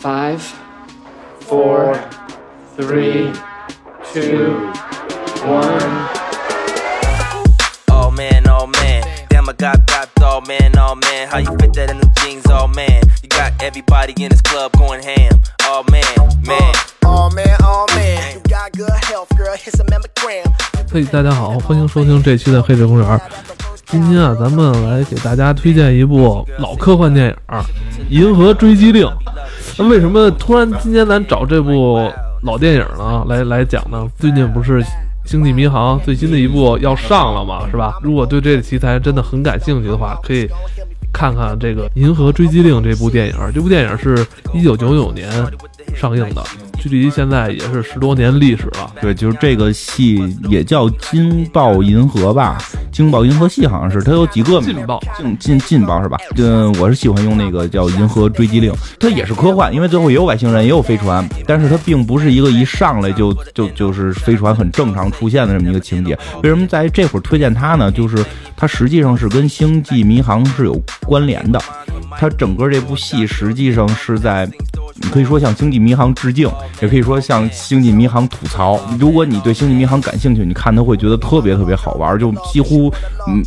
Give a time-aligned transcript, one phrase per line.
[0.00, 0.42] Five,
[1.40, 1.94] four,
[2.76, 3.32] three,
[4.12, 4.72] two,
[5.44, 6.08] one.
[7.88, 11.72] Oh man, oh man, damn I got got oh man, oh man, how you fit
[11.74, 15.84] that in them jeans, oh man, you got everybody in this club going ham, oh
[15.90, 16.04] man,
[16.46, 16.74] man.
[17.04, 19.56] Oh man, oh man, you got good health, girl.
[19.56, 20.44] Hit some mammogram.
[20.92, 23.20] 嘿，大家好，欢迎收听这期的黑水公园。
[23.85, 27.35] 今天啊，咱们来给大家推荐一部老科幻电影
[28.09, 29.05] 《银河追击令》。
[29.77, 32.09] 那为什么突然今天咱找这部
[32.43, 33.25] 老电影呢？
[33.27, 34.07] 来来讲呢？
[34.17, 34.81] 最近不是
[35.25, 37.97] 《星际迷航》最新的一部要上了嘛，是吧？
[38.01, 40.47] 如果对这个题材真的很感兴趣的话，可以
[41.11, 43.35] 看看这个《银河追击令》这部电影。
[43.53, 45.29] 这部电影是一九九九年
[45.95, 46.43] 上映的，
[46.79, 48.91] 距离现在也是十多年历史了。
[49.01, 52.57] 对，就是这个戏也叫《金爆银河》吧，
[52.95, 56.17] 《金爆银河系》好像是，它有几个名劲爆劲劲劲爆是吧？
[56.37, 66.17] 嗯，我是喜欢用那个叫《银河追击令》，它也是科幻，因为最后也有外星人，也有飞船，但是它并不是一个一上来就就就是飞船很正常出现的这么一个情节。
[66.43, 67.91] 为什么在这会儿推荐它呢？
[67.91, 68.25] 就是
[68.55, 71.61] 它实际上是跟《星际迷航》是有关联的，
[72.17, 74.49] 它整个这部戏实际上是在。
[75.03, 76.49] 你可以说向《星际迷航》致敬，
[76.81, 78.79] 也可以说向《星际迷航》吐槽。
[78.99, 82.93] 如果你对《星际迷航》感兴趣，你看它会觉得特别特别好玩，就几乎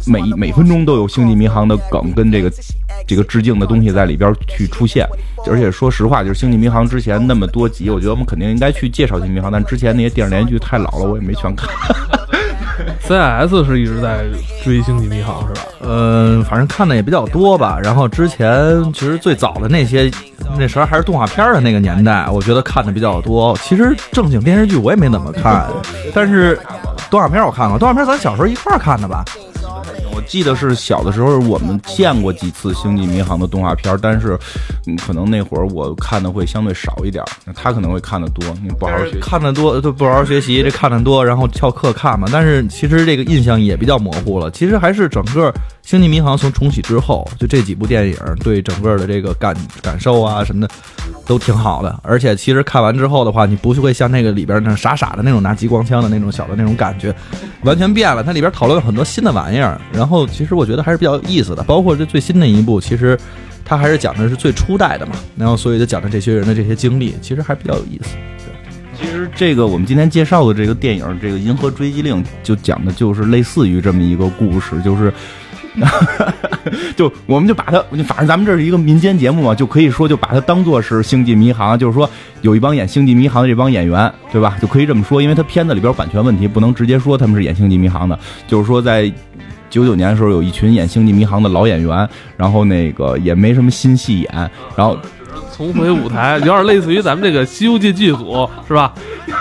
[0.07, 2.53] 每每分钟都有《星际迷航》的梗跟这个
[3.07, 5.07] 这个致敬的东西在里边去出现。
[5.47, 11.69] 而且说实话，就是《星际迷航》之前那么多集，我觉得我们肯定应该去介绍《星际迷航》，但之前那些电视连续剧太老了，我也没全看。
[13.07, 14.25] CIS 是一直在
[14.63, 15.61] 追《星际迷航》是吧？
[15.83, 17.79] 嗯，反正看的也比较多吧。
[17.83, 20.11] 然后之前其实最早的那些，
[20.59, 23.55] 那时候还是动画片的那个年代，我觉得看的比较多。
[23.59, 25.67] 其实正经电视剧我也没怎么看，
[26.15, 26.59] 但是
[27.11, 27.79] 动画片我看过。
[27.79, 29.23] 动画片咱小时候一块看的吧？
[30.27, 34.39] 记得是小的时候我们见过几次《星际迷航》的动画片，但是
[34.87, 39.21] 嗯，可能那会儿我看的会相对少一点，他可能会看的多，你不好好学习。
[39.21, 42.29] 看的多，就，不好好学习，这看的多，然后翘课看嘛。
[42.33, 44.51] 但是其实这个印象也比较模糊了。
[44.51, 45.51] 其实还是整个
[45.83, 50.69] 《星际迷航》从重启之后，就这几部电影对整个的这个感感受啊什么的
[51.27, 51.99] 都挺好的。
[52.03, 57.15] 而且其实看完之后的话，你不会像那个里边那傻傻的那种拿激光枪的那种小的那种感觉，
[57.63, 58.23] 完全变了。
[58.23, 61.63] 它里边讨论了很多新的玩意儿，然后后其实我觉得还是比较有意思的。
[61.65, 63.19] 包括这最新的一部，其实
[63.65, 68.15] 它还是讲的是最初代的嘛，然后所以就讲的这些人的这些经历，其实还比较有意思。
[68.47, 68.55] 对
[68.97, 75.13] 其实这个我们今天介绍的这个电影，这个《银河追击令》，就讲的就是类似于这么一个故事，就是。
[76.95, 82.09] 就我们就把它，反正咱们这是一个民间节目嘛，就可以说就把它当做是《星际迷航》，就是说
[82.43, 84.57] 有一帮演《星际迷航》的这帮演员，对吧？
[84.63, 88.17] 就可以这么说，因为它片子里边版权问题，不能直接说他们是演《星际迷航》的。
[88.47, 89.13] 就是说在
[89.75, 94.97] 九九年的时候，有一群演《星际迷航》的老演员，然后那个也没什么新戏演，然后
[95.53, 98.95] 重回舞台，有点类似于咱们这个《西游记》剧组是吧？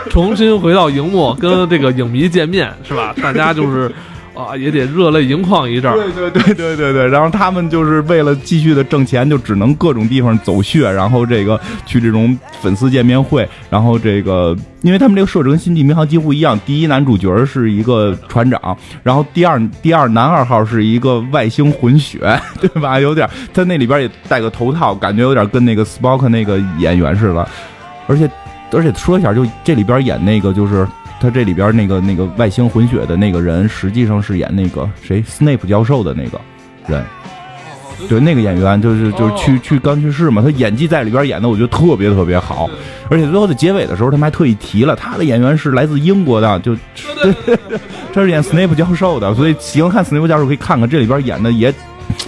[0.10, 3.14] 重新回到荧幕，跟这个影迷见面是吧？
[3.22, 3.94] 大家就是
[4.36, 5.96] 啊，也得热泪盈眶一阵儿。
[5.96, 22.20] 对对对对对对，然后他们就是为了继续的挣钱，就只能各种地方走穴，然后这个去这种粉丝见面会，然后这个，因为他们这个设置跟《星际迷航》几乎一样，第一男主角是一个船长，然后第二第二男二号是一个外星混血，
[22.60, 23.00] 对吧？
[23.00, 27.48] 有点他那里边也戴个头套，感觉有点跟那个 Spock 那个演员似的，
[28.08, 28.30] 而且
[28.72, 30.88] 而且说一下，就这里边演那个就是。
[31.24, 36.38] 他这里边那个那个外星混血的那个人，实际上是演那个谁斯内普教授的那个
[36.86, 37.02] 人，
[38.10, 42.70] 对，那个演员就是就是去去刚去世嘛，他演技在里边演的，我觉得特别特别好，
[43.10, 46.76] 而且最后的结尾的时候，他们还特意提了他的演员是来自英国的，就
[48.14, 51.74] 他是演斯内普教授的，所以喜欢看斯内普教授可以看看这里边演的也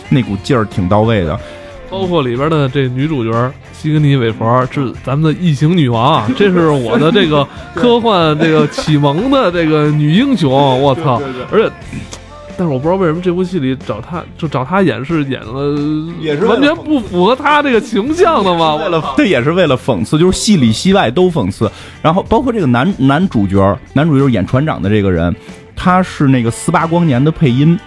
[0.07, 1.38] 那股劲儿挺到位的。
[1.95, 10.51] 包括里边的这女主角西格尼韦佛是咱们的异形女王啊，这是我的这个科幻这个启蒙的这个女英雄，
[10.81, 11.22] 我操！
[11.50, 11.72] 而且，
[12.57, 15.73] 但是我不知道为什么这部戏里找她就找她演是演了，
[16.19, 18.75] 也是完全不符合她这个形象的嘛。
[18.75, 21.71] 为了这也是为了讽刺，就是戏里戏外都讽刺。
[22.01, 25.33] 然后包括这个男男主角，男主角演船长的这个人，
[25.77, 27.80] 他是那个四八光年的配音。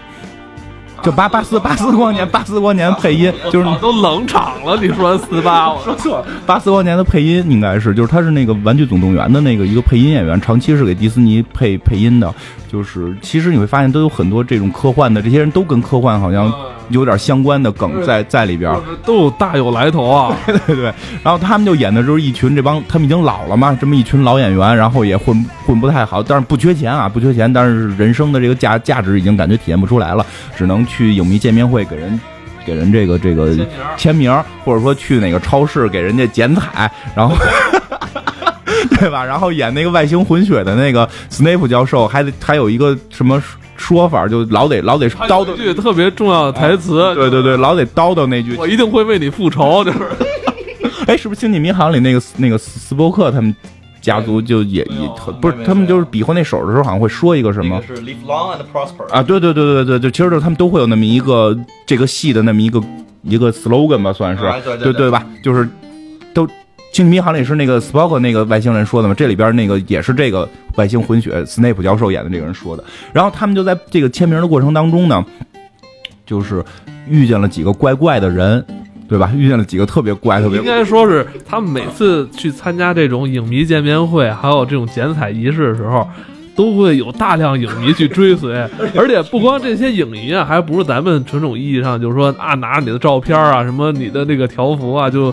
[1.03, 4.77] 就八八四八四光年八四光年配音， 就是我都冷场了。
[4.81, 12.35] 你说四八，我说错，八四光年的配音应该是，就是他是那个《玩具总动员》的那个一个配音演员，长期是给迪士尼配配音的。
[12.71, 16.53] 就是其实你会发现，都有很多这种科幻的，这些人都跟科幻好像
[16.90, 18.75] 有点相关的梗在在里边。
[19.05, 20.37] 都有大有来头啊！
[20.46, 30.25] 对对对，然后他们就演的就是一群这帮，他们已经老了嘛，这么一群老演员，然后也混混不太好，但是不缺钱啊，不缺钱，但是人生的这个价价值已经感觉体现不出来了，
[30.56, 32.20] 只能去影迷见面会给人
[32.64, 33.56] 给人这个这个
[33.96, 34.32] 签名，
[34.64, 37.35] 或者说去哪个超市给人家剪彩，然后。
[38.98, 39.25] 对吧？
[39.25, 43.42] 然后演那个外星混血的那个斯内普教授，还得还有一个什么
[43.76, 49.98] 说法，就老得老得叨叨一句特别重要的台词，对对对，老得叨叨那句，我一定会为你复仇，就是。
[51.06, 53.54] 哎，是不是《星际迷航》里那个那个斯波克他们
[54.02, 55.08] 家族就也也
[55.40, 57.82] 不是他们就是比划那手的时候，好像会说一个什么？
[57.86, 59.22] 是 live long and prosper 啊！
[59.22, 62.78] 对对对对对对，其实就他们都会有那么一个这个戏的那么一个
[63.22, 64.42] 一个 slogan 吧，算是
[64.82, 65.25] 对对吧？
[65.42, 65.66] 就是
[66.34, 66.46] 都。
[66.99, 69.15] 星际迷航里是那个 Spock 那个外星人说的嘛？
[69.15, 72.83] 这里边那个也是这个外星混血 Snape 教授演的这个人说的。
[73.12, 75.25] 然后他们就在这个签名的过程当中呢，
[76.27, 76.61] 就是
[77.09, 78.67] 遇见了几个怪怪的人，
[79.09, 79.31] 对吧？
[79.33, 86.05] 遇见了几个特别怪、特别应该 说是他们每次去参加这种影迷见面会，还有这种剪彩仪式的时候，
[86.56, 88.56] 都会有大量影迷去追随。
[88.97, 95.33] 而且不光这些影迷啊，还不是咱们传统意义上就是说啊，拿着你的照片啊，什么你的那个条幅啊，就。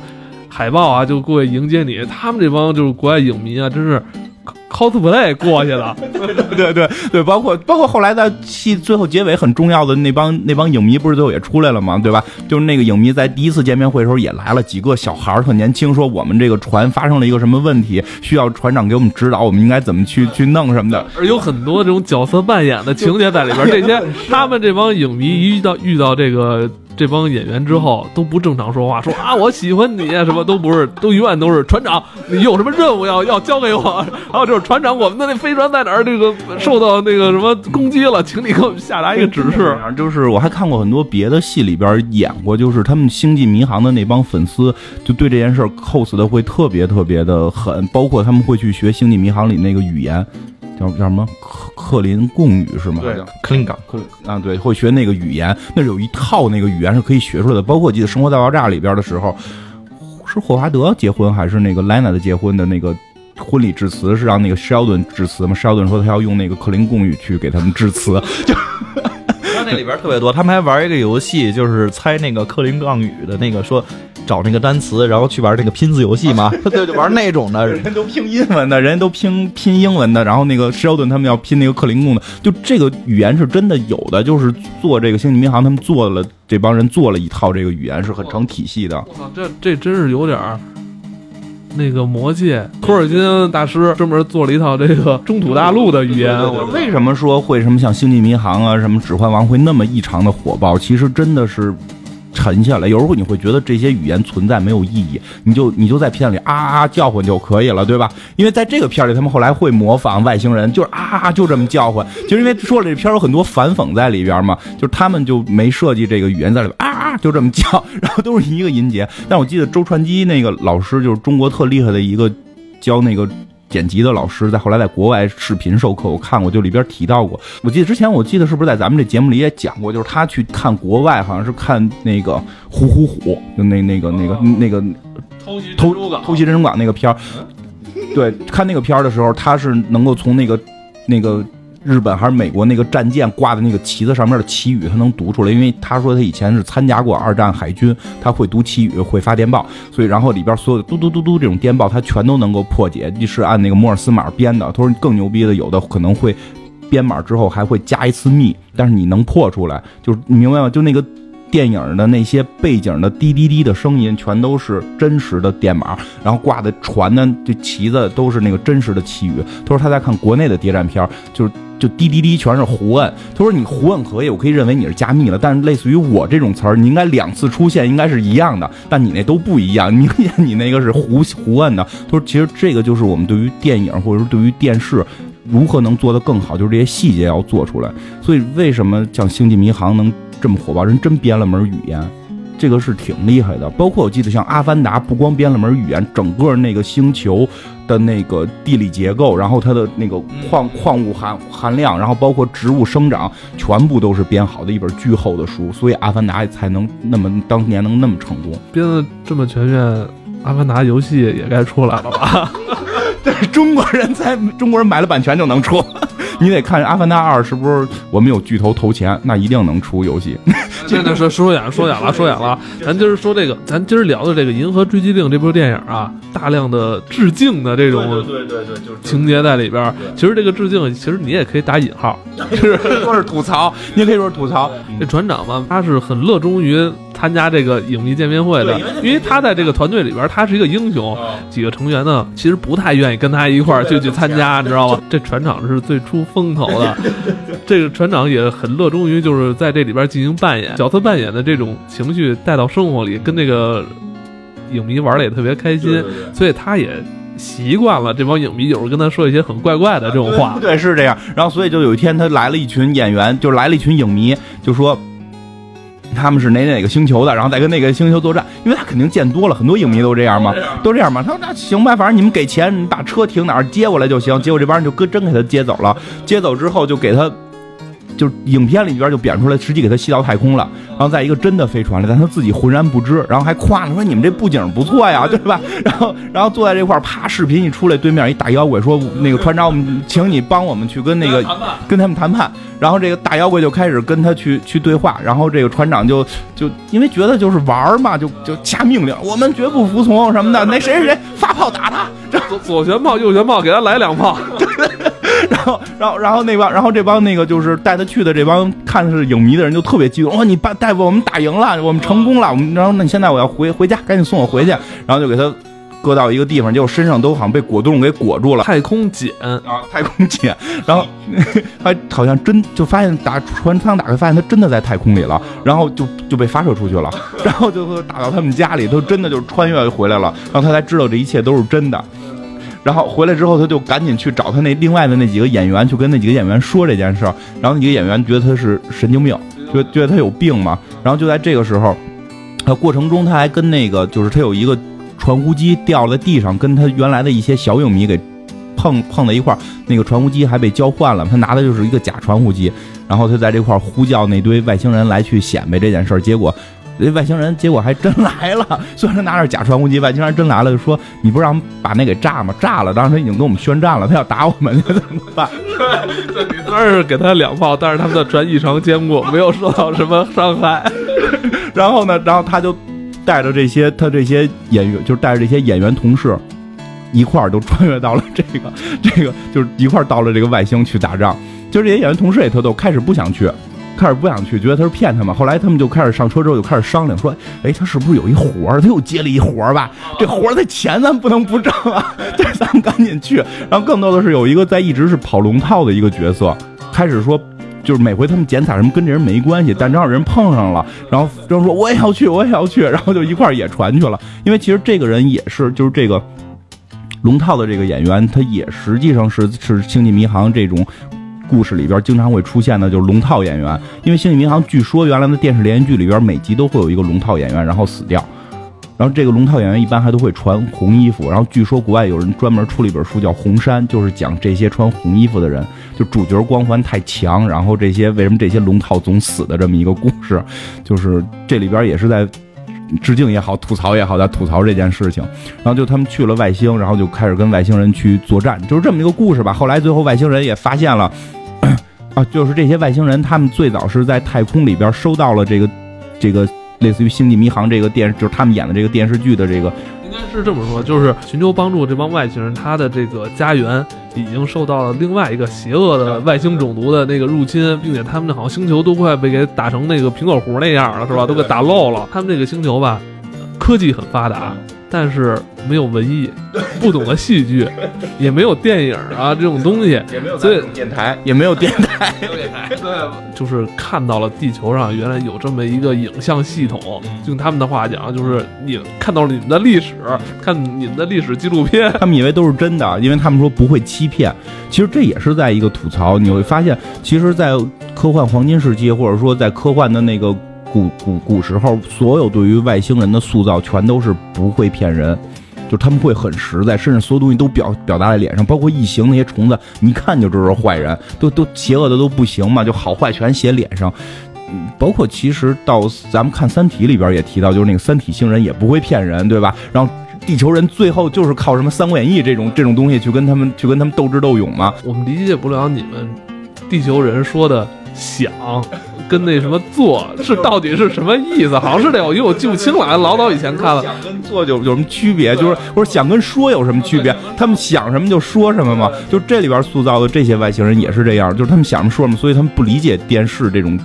[0.57, 1.99] 海报啊，就过去迎接你。
[2.05, 4.01] 他们这帮就是国外影迷啊，真是
[4.71, 5.93] cosplay 过去了。
[6.55, 11.99] 对对对对，包括包括后来在戏最后结尾很重要的那帮那帮影迷，不是最后也出来了吗？
[12.01, 12.23] 对吧？
[12.47, 21.05] 就是那个影迷在第一次见面会的时候也来了，几个小孩儿特年轻，说我们这个船发生了一个什么问题，需要船长给我们指导，我们应该怎么去去弄什么的。
[21.17, 23.67] 而有很多这种角色扮演的情节在里边。
[23.69, 26.71] 这些 他们这帮影迷一遇到遇到这个。
[26.95, 34.05] 这帮演员之后都不正常说话，说啊我喜欢你，什么都不是，都永远都是船长，你有什么任务要要交给我？
[34.31, 36.03] 还有就是船长，我们的那飞船在哪儿？
[36.03, 39.75] 这个受到那个什么攻击了，请你给我们下达一个指示。
[39.97, 50.25] 就是我还看过很多别的戏里边演过，就是他们星际迷航的那帮粉丝就对这件事 cos 的会特别特别的狠，包括他们会去学星际迷航里那个语言。
[50.79, 52.99] 叫叫什么克克林贡语是吗？
[53.01, 57.61] 对，克林港克啊，对，会学那个语言，那有一套那个语言是可以学出来的。
[57.61, 59.35] 包括我记得《生活大爆炸》里边的时候，
[60.25, 62.95] 是霍华德结婚还是那个莱纳的结婚的那个
[63.37, 65.53] 婚礼致辞是让那个施奥顿致辞吗？
[65.53, 68.53] 施奥顿说他要用那个克林贡语去给他们致辞，就。
[69.67, 73.83] 那里边特别多，他们还玩一个游戏，就是猜那个克林杠语的那个，说
[74.25, 76.51] 找那个单词，然后去玩那个拼字游戏嘛。
[76.71, 88.97] 对，就玩那种的，人都拼英文的，人都拼拼英文的，然后那个施奥顿他们要拼那个克林贡的，就这个语言是真的有的，就是做这个星际迷航，他们做了这帮人做了一套这个语言，是很成体系的。
[89.07, 90.59] 我操，这这真是有点儿。
[91.77, 96.33] 那个魔界托尔金大师专门做了一套这个中土大陆的语言。
[96.71, 100.77] 为什么说会什么像星际迷航啊，什么指环王会那么异常的火爆？
[100.77, 101.75] 其实真的是。
[102.35, 108.07] 沉下来，有时候你会觉得这些语言存在没有意义，你就你就在片里啊啊叫唤就可以了，对吧？
[108.35, 119.07] 因为在这个片里，他们后来会模仿外星人，就是啊啊就这么叫唤，就是因为说了这片有很多反讽在里边嘛，就是他们就没设计这个语言在里边啊啊就这么叫，然后都是一个音节。
[119.27, 122.31] 但我记得周传基那个老师就是中国特厉害的一个
[122.81, 123.27] 教那个。
[123.75, 127.37] 剪辑的老师在后来在国外视频授课，我看过，就里边提到过。
[127.61, 132.31] 我记得之前我记得是不是在咱们这节目里也讲过，就是他去看国外，好像是看那个
[132.69, 134.81] 《虎虎虎》，就那那个那个那个
[135.43, 137.17] 偷袭珍珠港偷袭珍珠港那个片儿。
[138.15, 140.57] 对，看那个片儿的时候，他是能够从那个
[141.05, 141.45] 那个。
[141.85, 154.65] 日本还是美国那个战舰挂的那个旗子上面的旗语，他能读出来，因为他说他以前是参加过二战海军，他会读旗语，会发电报，所以然后里边所有的嘟嘟嘟嘟这种电报，他全都能够破解，是按那个摩尔斯码编的。
[154.71, 156.35] 他说更牛逼的，有的可能会
[156.89, 160.67] 编码之后还会加一次密，但是你能破出来，就是你明白吗？
[160.67, 161.05] 就那个
[161.51, 169.33] 电影的那些背景的滴滴滴的声音，全都是真实的电码，然后挂的船的这旗子都是那个真实的旗语。
[169.63, 171.51] 他说他在看国内的谍战片，就是。
[171.77, 181.83] 就滴滴滴全是胡摁，他说你胡摁可以，我可以认为你是加密了，但是类似于我这种词儿，你应该两次出现应该是一样的，但你那都不一样，明显你那个是胡胡摁的。
[181.83, 185.05] 他说其实这个就是我们对于电影或者说对于电视
[185.49, 187.91] 如何能做得更好，就是这些细节要做出来。
[188.21, 190.83] 所以为什么像《星际迷航》能这么火爆？
[190.83, 192.01] 人真编了门语言。
[192.65, 197.47] 这个是挺厉害的，包括我记得像《阿凡达》，不光编了门语言，整个那个星球
[197.87, 200.19] 的那个地理结构，然后它的那个
[200.49, 209.79] 矿矿物含含量，然后包括植物生长，全部都是编好的一本巨厚的书，所以《阿凡达》才能那么当年能那么成功，编的这么全面，
[210.43, 212.51] 《阿凡达》游戏也该出来了吧？
[213.23, 215.79] 但是，中国人在中国人买了版权就能出。
[216.41, 220.37] 你得看《阿凡达二》是不是我们有巨头投钱，那一定能出游戏。
[220.87, 222.57] 真的是说远了，说远了，说远了。
[222.81, 229.93] 咱今儿说这个，咱今儿聊的这个《银河追击令》这部电影啊，大量的致敬的这种对对对，就是情节在里边。
[230.15, 232.19] 其实这个致敬，其实你也可以打引号，
[232.51, 234.71] 就是说是吐槽， 你也可以说是吐槽。
[234.99, 241.17] 这船长嘛，他是很热衷于参加这个影迷见面会的，因为他在这个团队里边，他是一个英雄。
[241.49, 245.01] 几个成员呢，其实不太愿意跟他一块儿就去参加，你知道吗？
[245.09, 246.97] 这船长是最出风头的，
[247.65, 253.85] 这个船长也很热衷于就是在这里边进行扮演角色扮演的这种情绪带到生活里，跟那个
[254.71, 256.03] 影迷玩的也特别开心，
[256.33, 256.89] 所以他也
[257.37, 260.57] 习惯了这帮影迷有时候跟他说一些很怪怪的这种话。
[260.59, 261.17] 对，是这样。
[261.35, 264.97] 然后，所以就有一天，他来了一群演员，就来了一群影迷，就说
[266.15, 268.45] 他们是哪哪个星球的，然后再跟那个星球作战。
[268.63, 271.21] 因为他肯定见多了，很多影迷都这样嘛，都这样嘛。
[271.21, 274.41] 他说那行吧，反正你们给钱，你把车停哪儿接过来就行。
[274.41, 277.31] 结果这帮人就跟真给他接走了，接走之后就给他。
[278.17, 285.59] 就是影片里边就表现出来，实际给他吸到太空了，然后在一个真的飞船里，但他自己浑然不知，然后还夸呢，说你们这布景不错呀， 对吧？
[285.83, 291.43] 然后，然后坐在这块儿，啪，视频一出来，对面一大妖怪说，那个船长，我们请你帮我们去跟那个
[291.87, 292.51] 跟他们谈判。
[292.77, 304.37] 然后这个大妖怪就开始跟他去去对话，然后这个船长就就因为觉得就是玩嘛，就就下命令，我们绝不服从什么的，那谁谁谁发炮打他，这左左旋炮右旋炮给他来两炮。
[305.49, 314.69] 然后，然后，然后那帮，然后这帮那个就是带他去的这帮看是影迷的人就特别激动，哇，你把大夫我们打赢了，我们成功了，我们，然后那你现在我要回回家，赶紧送我回去，
[315.05, 315.53] 然后就给他
[316.01, 319.59] 搁到一个地方，结果身上都好像被果冻给裹住了，太空茧啊，
[319.91, 321.05] 太空茧，然后
[321.83, 327.09] 还好像真就发现打船舱打开，发现他真的在太空里了，然后就就被发射出去了，
[327.43, 332.03] 然后就打到他们家里，他真的就穿越回来了，然后他才知道这一切都是真的。
[332.85, 337.33] 然后回来之后，他就赶紧去找他那另外的那几个演员，去跟那几个演员说这件事儿。
[337.59, 339.35] 然后那几个演员觉得他是神经病，
[339.73, 340.77] 觉觉得他有病嘛。
[341.03, 341.97] 然后就在这个时候，
[342.63, 344.77] 他过程中他还跟那个就是他有一个
[345.17, 348.19] 传呼机掉在地上，跟他原来的一些小影迷给
[348.75, 349.57] 碰碰在一块儿。
[349.87, 352.71] 那个传呼机还被交换了，他拿的就是一个假传呼机。
[353.07, 356.53] 然后他在这块儿呼叫那堆外星人来去显摆这件事儿，结果。
[356.97, 362.55] 那外星人结果还真来了，虽然他拿着假传呼机，外星人真来了，就说你不让把那给炸吗？
[362.59, 365.49] 炸了，当时他已经跟我们宣战了，他要打我们， 怎么办？
[365.77, 370.83] 对，你虽然是给他两炮，但是他们的船异常坚固，没有受到什么伤害。
[371.75, 372.75] 然后呢，然后他就
[373.25, 376.37] 带着这些他这些演员，就是带着这些演员同事
[377.11, 378.71] 一块儿都穿越到了这个
[379.01, 381.35] 这个，就是一块儿到了这个外星去打仗。
[381.71, 383.51] 就这些演员同事也特逗，开始不想去。
[383.97, 385.33] 开始不想去，觉得他是骗他们。
[385.33, 388.81] 后来他们就开始上车之后就开始商量，说：“哎，他是不是有一活儿？
[388.81, 389.89] 他又接了一活儿吧？
[390.19, 392.15] 这活儿的钱咱不能不挣啊！
[392.37, 393.37] 这咱们赶紧去。”
[393.69, 396.55] 然后更多的是有一个在一直是跑龙套的一个角色，
[396.91, 397.39] 开始说，
[397.83, 404.19] 就是每回他们剪彩什么跟这人没关系，但正好人碰上了，然后就说我也要去，我也要去，然后就一块儿也传去了。
[404.43, 406.21] 因为其实这个人也是，就是这个
[407.21, 410.85] 龙套的这个演员，他也实际上是是星际迷航这种。
[411.47, 418.23] 故事里边经常会出现的就是龙套演员，因为《星际迷航》据说原来的电视连续剧里边每集都会有一个龙套演员，然后死掉，
[418.97, 425.65] 然后这个龙套演员一般还都会穿红衣服，然后据说国外有人专门出了一本书叫《红衫》，就是讲这些穿红衣服的人，
[425.97, 430.43] 就主角光环太强，然后这些为什么这些龙套总死的这么一个故事，
[430.83, 432.27] 就是这里边也是在
[433.01, 435.23] 致敬也好，吐槽也好，在吐槽这件事情。
[435.57, 439.51] 然后就他们去了外星，然后就开始跟外星人去作战，就是这么一个故事吧。
[439.53, 441.11] 后来最后外星人也发现了。
[442.15, 445.69] 啊，就是这些外星人，他们最早是在太空里边收到了这个，
[446.17, 446.47] 这个
[446.79, 449.67] 类似于《星际迷航》这个电，就是他们演的这个电视剧的这个，
[450.05, 453.85] 应该是这么说，就是寻求帮助这帮外星人，他的这个家园
[454.15, 461.25] 已经受到了另外一个邪恶的外星种族的那个入侵，并且他们好像星球都快被给打成那个苹果核那样了，是吧？
[461.25, 462.07] 都给打漏了。
[462.11, 462.99] 他们这个星球吧，
[463.59, 464.53] 科技很发达。
[464.89, 465.37] 但是
[465.67, 466.29] 没有文艺，
[466.79, 467.67] 不懂得戏剧，
[468.19, 472.49] 也没有电影啊这种东西，也没有所以电台，也没有电台， 对，
[473.35, 479.95] 就是看到了地球上原来有这么一个影像系统，用他们的话讲，就是你看到了你们的历史，
[480.41, 484.33] 看你们的历史纪录片， 他们以为都是真的，因为他们说不会欺骗。
[484.69, 487.51] 其实这也是在一个吐槽，你会发现，其实，在
[487.93, 490.35] 科幻黄金时期，或者说在科幻的那个。
[490.75, 495.17] 古古古时候，所有对于外星人的塑造全都是不会骗人，
[495.71, 503.93] 就他们会很实在，甚至所有东西都表表达在脸上，包括异形那些虫子，你一看就知道是坏人，都都邪恶的都不行嘛，就好坏全写脸上。
[504.77, 509.55] 包括其实到咱们看《三体》里边也提到，就是那个三体星人也不会骗人，对吧？
[509.71, 509.91] 然后
[510.25, 514.73] 地球人最后就是靠什么《三国演义》这种这种东西去跟他们去跟他们斗智斗勇嘛。
[514.83, 516.09] 我们理解不了你们
[516.69, 518.31] 地球人说的想。
[519.07, 521.57] 跟那什么做是到底是什么意思？
[521.59, 523.83] 好像是这，因为我记不清了，老早以前看了。
[523.83, 525.35] 想跟做有有什么区别？
[525.35, 527.15] 就是或者想跟说有什么区别？
[527.37, 528.89] 他们想什么就说什么嘛。
[529.11, 533.79] 就这里边塑造的这些外星人也是这样，就是他们想什么说什么，所以他们不理解电视这种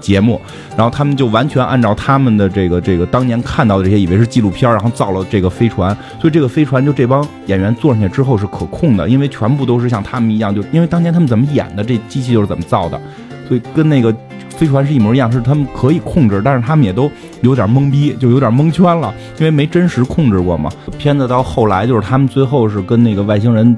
[0.00, 0.40] 节目，
[0.76, 5.96] 然后他们就完全按照他们的这个这个当年看到的这些，以为是纪录片，然后造了这个飞船。
[6.20, 13.00] 所以这个飞船就这帮演员坐上去之后是可控的，因为全部都是像他们一样，就因为当年他们怎么演的，这机器就是怎么造的，
[13.48, 14.14] 所以跟那个。
[14.54, 17.10] 飞船是一模一样，是他们可以控制，但是他们也都
[17.40, 20.70] 有点懵逼，就有点蒙圈了，因为没真实控制过嘛。
[20.96, 23.76] 片子到后来就是他们最后是跟那个外星人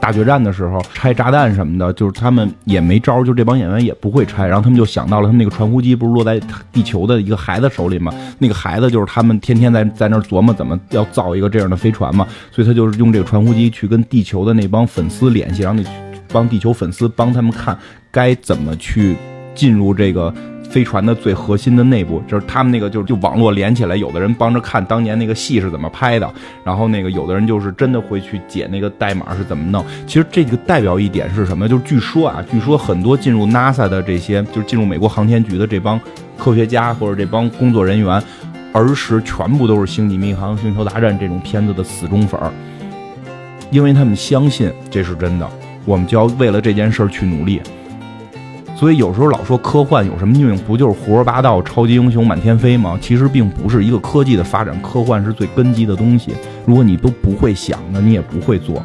[0.00, 6.40] 大决战的时候拆炸弹什么的，就是他们也没招，就这帮演员也不会拆，然后他们就想到了他们那个传呼机不是落在
[6.72, 15.86] 地球的一个孩子手里嘛，那个孩子就是他们天天在在那琢磨怎么要造一个这样的飞船嘛，所以他就是用这个传呼机去跟地球的那帮粉丝联系，然后那
[16.32, 17.76] 帮地球粉丝帮他们看
[18.14, 19.16] 该怎么去。
[19.56, 20.34] 进入这个
[20.68, 26.28] 飞船的最核心的内部，就是他们那个就是就网络连起来，有的人帮着看当年那个戏是怎么拍的，
[26.64, 29.86] 然后那个有的人就是真的会去解那个代码是怎么弄。
[30.08, 31.68] 其实这个代表一点是什么？
[31.68, 36.00] 就是据说啊，据说很多进入 NASA 的这些，就是进入美国航天局的这帮
[36.36, 38.20] 科学家或者这帮工作人员，
[38.72, 42.50] 儿时全部都是《星际迷航》《星球大战》这种片子的死忠粉儿，
[43.70, 45.48] 因为他们相信这是真的，
[45.84, 47.62] 我们就要为了这件事儿去努力。
[48.76, 52.98] 所以有时候老说科幻有什么用，不就是胡说八道、超级英雄满天飞吗？
[53.00, 56.34] 其实并不是一个科技的发展，科幻是最根基的东西。
[56.66, 58.84] 如果你都不会想的，你也不会做。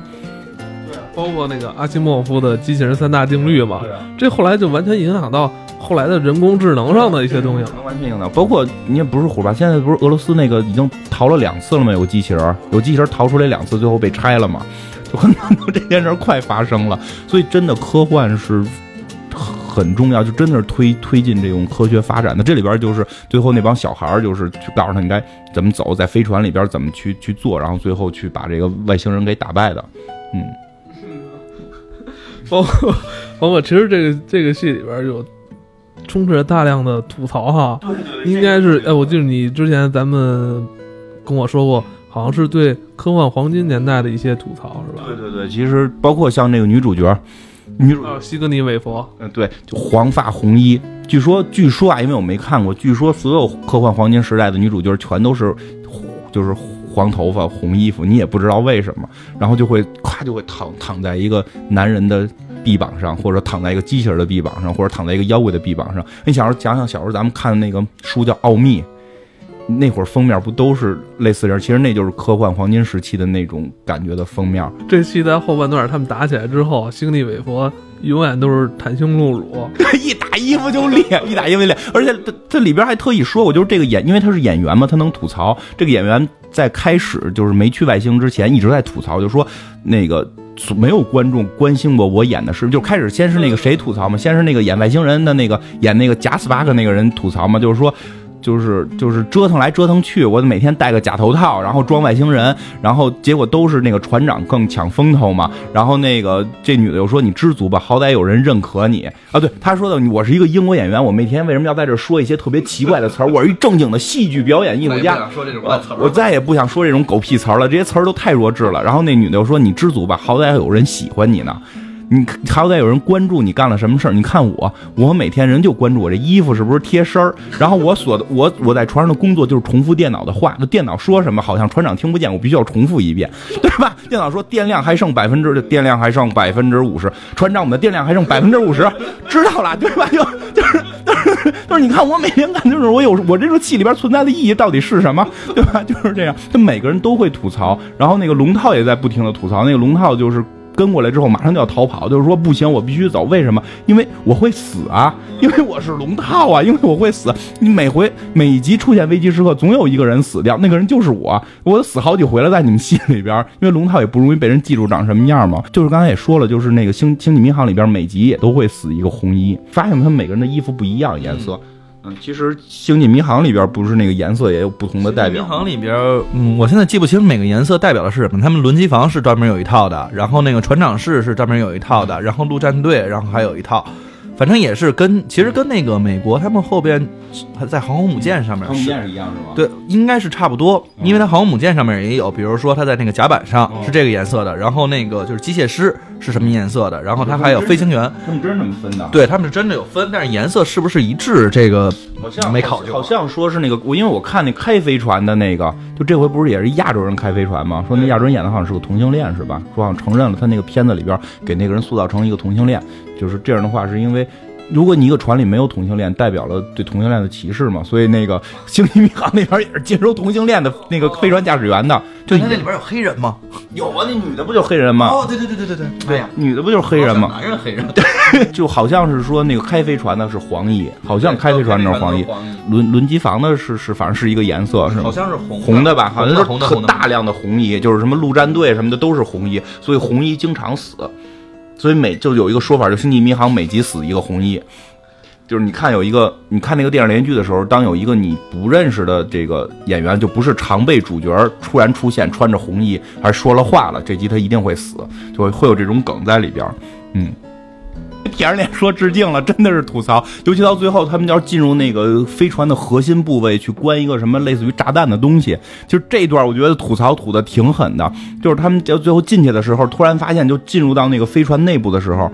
[0.88, 3.82] 对包括那个阿西莫夫的机器人三大定律嘛，
[4.18, 8.30] 这后来就完全影响到后来的人工智能上的一些东西，能完全影响到。
[8.30, 11.92] 包括你也不是胡说，现在不是俄罗斯那个已经逃了两次了吗？
[11.92, 14.62] 有机器人，有机器人逃出来两次，最后被拆了嘛？
[15.12, 16.98] 就很多这件事快发生了。
[17.28, 18.64] 所以真的科幻是。
[19.80, 22.44] 很重要，就真的是推推进这种科学发展的。
[22.44, 29.86] 这里边就是最后那帮小孩儿，就是去告诉他应该怎么走，在飞船里边怎么去去做，然后最后去把这个外星人给打败的。
[30.34, 30.44] 嗯，
[32.50, 32.94] 包括
[33.40, 35.26] 包括，其实这个这个戏里边有
[36.10, 37.80] 充斥着大量的吐槽哈。
[38.26, 40.68] 应该是哎，我记得你之前咱们
[41.26, 45.04] 跟我说过，好像是对科幻黄金年代的一些吐槽是吧？
[45.08, 47.18] 对对对，其实包括像那个女主角。
[47.82, 50.80] 女主西格尼韦佛，嗯，对，就黄发红衣。
[51.08, 55.56] 据说，据说啊，因为我没看过，据说所有科幻黄金时代的女主角全都是，
[56.30, 56.54] 就是
[56.94, 62.30] 黄头发、红衣服，你也不知道为什么，然后就会咵就会躺躺在一个男人的
[62.66, 66.06] 臂膀上，或者躺在一个机器人的臂膀上，或者躺在一个妖怪的臂膀上。
[66.26, 68.82] 你小时候想想，小时候咱们看的那个书叫《奥秘》。
[69.78, 71.60] 那会儿封面不都是类似人？
[71.60, 74.68] 其实那就是科幻黄金时期的那种感觉的封面。
[74.88, 79.70] 这期在后半段他们打起来之后，星际韦佛永远都是袒胸露乳，
[80.04, 81.78] 一打衣服就裂，一打衣服裂。
[81.94, 85.56] 而且他他里边还特意说过，就是这个演，因为他是演员嘛，他能吐槽。
[85.78, 89.46] 这个演员在开始就是没去外星之前，一直在吐槽，就说
[89.84, 90.28] 那个
[90.76, 97.94] 没有观众关心过我演的是，就开始先是那个谁吐槽嘛，先是那个演外星人的那个演那个贾斯巴克那个人吐槽嘛，就是说。
[98.42, 105.52] 就是就是折腾来折腾去，我每天戴个假头套，然后装外星人，然后结果都是那个船长更抢风头嘛。
[105.74, 113.28] 然后那个这女的又说：“你知足吧，好歹有人认可你啊。”对，她说的：“我是一个英国演员，我每天为什么要在这说一些特别奇怪的词儿？
[113.28, 115.18] 我是一正经的戏剧表演艺术家。”
[116.00, 118.84] 我再也不想说这种狗屁词儿了，这些词儿都太弱智了。
[118.84, 121.56] 然后那女的又说：“你知足吧，好歹有人喜欢你呢。”
[122.12, 124.12] 你好歹有人关注你干了什么事儿？
[124.12, 127.36] 你看我，我每天人就关注我这衣服是不是贴身儿。
[127.60, 133.30] 然后我所的我我在船上的工作就是重复电脑的话，那电脑说什么好像船长听不见，我必须要重复一遍，
[133.62, 133.96] 对吧？
[134.10, 138.92] 电脑说电量还剩百分之电量还剩百分之五十，船长我们的电量还剩百分之五十，
[139.28, 140.08] 知道了对吧？
[140.08, 140.18] 就
[140.52, 145.84] 就是就是就是你看我每天干就是我有我这个戏里边存在的意义到底是什么，对吧？
[145.84, 150.44] 就是这样，就每个人都会吐槽，然后那个龙套也在不停的吐槽，那个龙套就是。
[150.80, 153.26] 跟过来之后，马上就要逃跑，就是说不行，我必须走。
[153.26, 153.62] 为什么？
[153.86, 155.14] 因为我会死啊！
[155.42, 156.64] 因为我是龙套啊！
[156.64, 157.34] 因为我会死。
[157.60, 161.44] 你每回每一集出现危机时刻，总有一个人死掉，那个人就是我。
[161.64, 165.62] 我死好几回了，在你们心里边，因为龙套也不容易被人记住长什么样嘛。
[165.74, 169.60] 就是刚才也说了，就是那个星星际迷航里边，每集也都会死一个红衣。
[169.70, 171.60] 发现他们每个人的衣服不一样颜色。
[172.20, 175.44] 其实《星际迷航》里边不是那个颜色也有不同的代表。
[175.44, 175.96] 迷航里边，
[176.34, 178.42] 嗯，我现在记不清每个颜色代表的是什么。
[178.42, 183.86] 他们轮机房是专门有一套的，然后那个船长室是专门有一套的，然后陆战队，然后还有一套。
[184.40, 187.06] 反正也是跟其实跟那个美国他们后边
[187.58, 188.84] 还在航空母舰上面是。
[188.84, 189.52] 是一样是吗？
[189.54, 199.10] 对，应该是差不多，因为它航空母舰上面也有，比如说它在那个甲板上是这个颜色的，然后那个就是机械师是什么颜色的，然后它还有飞行员，他们真是这么分的？
[199.12, 207.84] 对他们是真的有分，但是颜色是不是一致，这个好像没考虑好像说是那个我，因为我看那开飞船的那个，就这回不是也是亚洲人开飞船吗？
[207.90, 209.62] 说那亚洲人演的好像是个同性恋是吧？
[209.76, 212.82] 说好像承认了他那个片子里边给那个人塑造成一个同性恋，
[213.20, 214.26] 就是这样的话是因为。
[214.72, 217.84] 如果你一个船里没有同性恋，代表了对同性恋的歧视嘛？
[217.84, 223.36] 所以那个《星际迷航》那边也是接收同性恋的那个飞船驾驶员的，就它那里边有黑人吗？
[223.74, 225.08] 有啊，那女的不就黑人吗？
[225.08, 227.32] 哦，对对对对对对，对呀，女的不就是黑人吗？
[227.34, 227.84] 男人黑人，
[228.54, 232.24] 就好像是说那个开飞船的是黄衣，好像开飞船的是黄衣，
[232.70, 235.02] 轮轮机房的是是反正是一个颜色是吗？
[235.02, 236.12] 好像是红红的吧？
[236.14, 240.96] 好像是红的特大量的红衣，就是什么陆战队什么的都是红衣，所以红衣经常死，
[241.80, 244.62] 所以每就有一个说法，就《星际迷航》每集死一个红衣。
[245.48, 254.98] 就是你看有一个，你看那个电视连续剧的时候，当有一个你不认识的这个演员，就不是常备主角突然出现，穿着红衣还说了话了，这集他一定会死，
[255.36, 256.64] 就会会有这种梗在里边。
[257.14, 257.34] 嗯，
[258.32, 260.24] 舔着脸说致敬了，真的是吐槽。
[260.46, 268.12] 尤其到最后，他们要进入那个飞船的核心部位去关一个什么类似于炸弹的东西，就这段我觉得吐槽吐的挺狠的。
[268.42, 272.32] 就是他们就最后进去的时候，突然发现就进入到那个飞船内部的时候。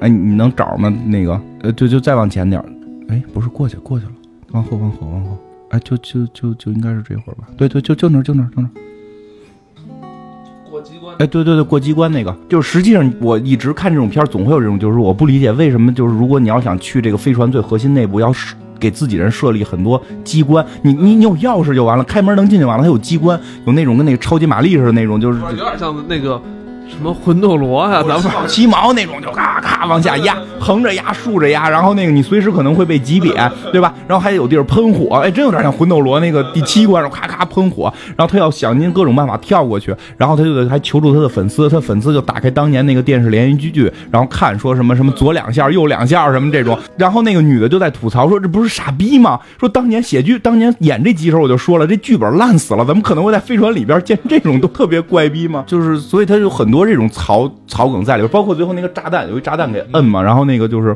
[0.00, 0.88] 哎，你能找吗？
[1.06, 2.64] 那个，呃，就就再往前点
[3.08, 4.12] 哎，不是过去，过去了，
[4.52, 5.36] 往后，往后，往后。
[5.70, 7.48] 哎，就就就就应该是这会儿吧？
[7.56, 8.68] 对对，就就那，就那，就那。
[10.78, 11.16] 过机关。
[11.18, 18.32] 哎，对对对，过机关那个，就是实际上我一直看这种片儿，总会有这种，就是我不理解为什么，就是如果你要想去这个飞船最核心内部，要
[18.78, 20.64] 给自己人设立很多机关。
[20.82, 26.40] 你你你有钥匙就完了，开门能进就完了，它有机关，有那种跟那个超级玛丽似的那种，就是有点像那个。
[26.88, 33.94] 什么魂斗罗呀，咱们七毛那种就咔咔往下压，横着压，竖着压，然后那个你随时可能会被挤扁，对吧？
[34.08, 37.92] 然后还有地儿喷火，哎，真有点像魂斗罗那个第七关，咔咔喷火。
[38.16, 46.76] 然后他要想尽各种办法跳过去，然后他就得还求助他的粉丝，他粉丝就打开当年那个电视连续剧，然后看说什么什么左两下右两下什么这种。
[46.96, 49.38] 然后那个女的就在吐槽说：“这不是傻逼吗？
[49.60, 55.62] 说当年写剧，当年演这集时候我就说了，这剧本烂死了，怎么可能会在飞船里边见这种都特别怪逼吗？
[55.66, 60.94] 就是所以他就很多。”这种草草梗在里边，包括最后那个炸弹，有一炸弹给摁嘛，然后那个就是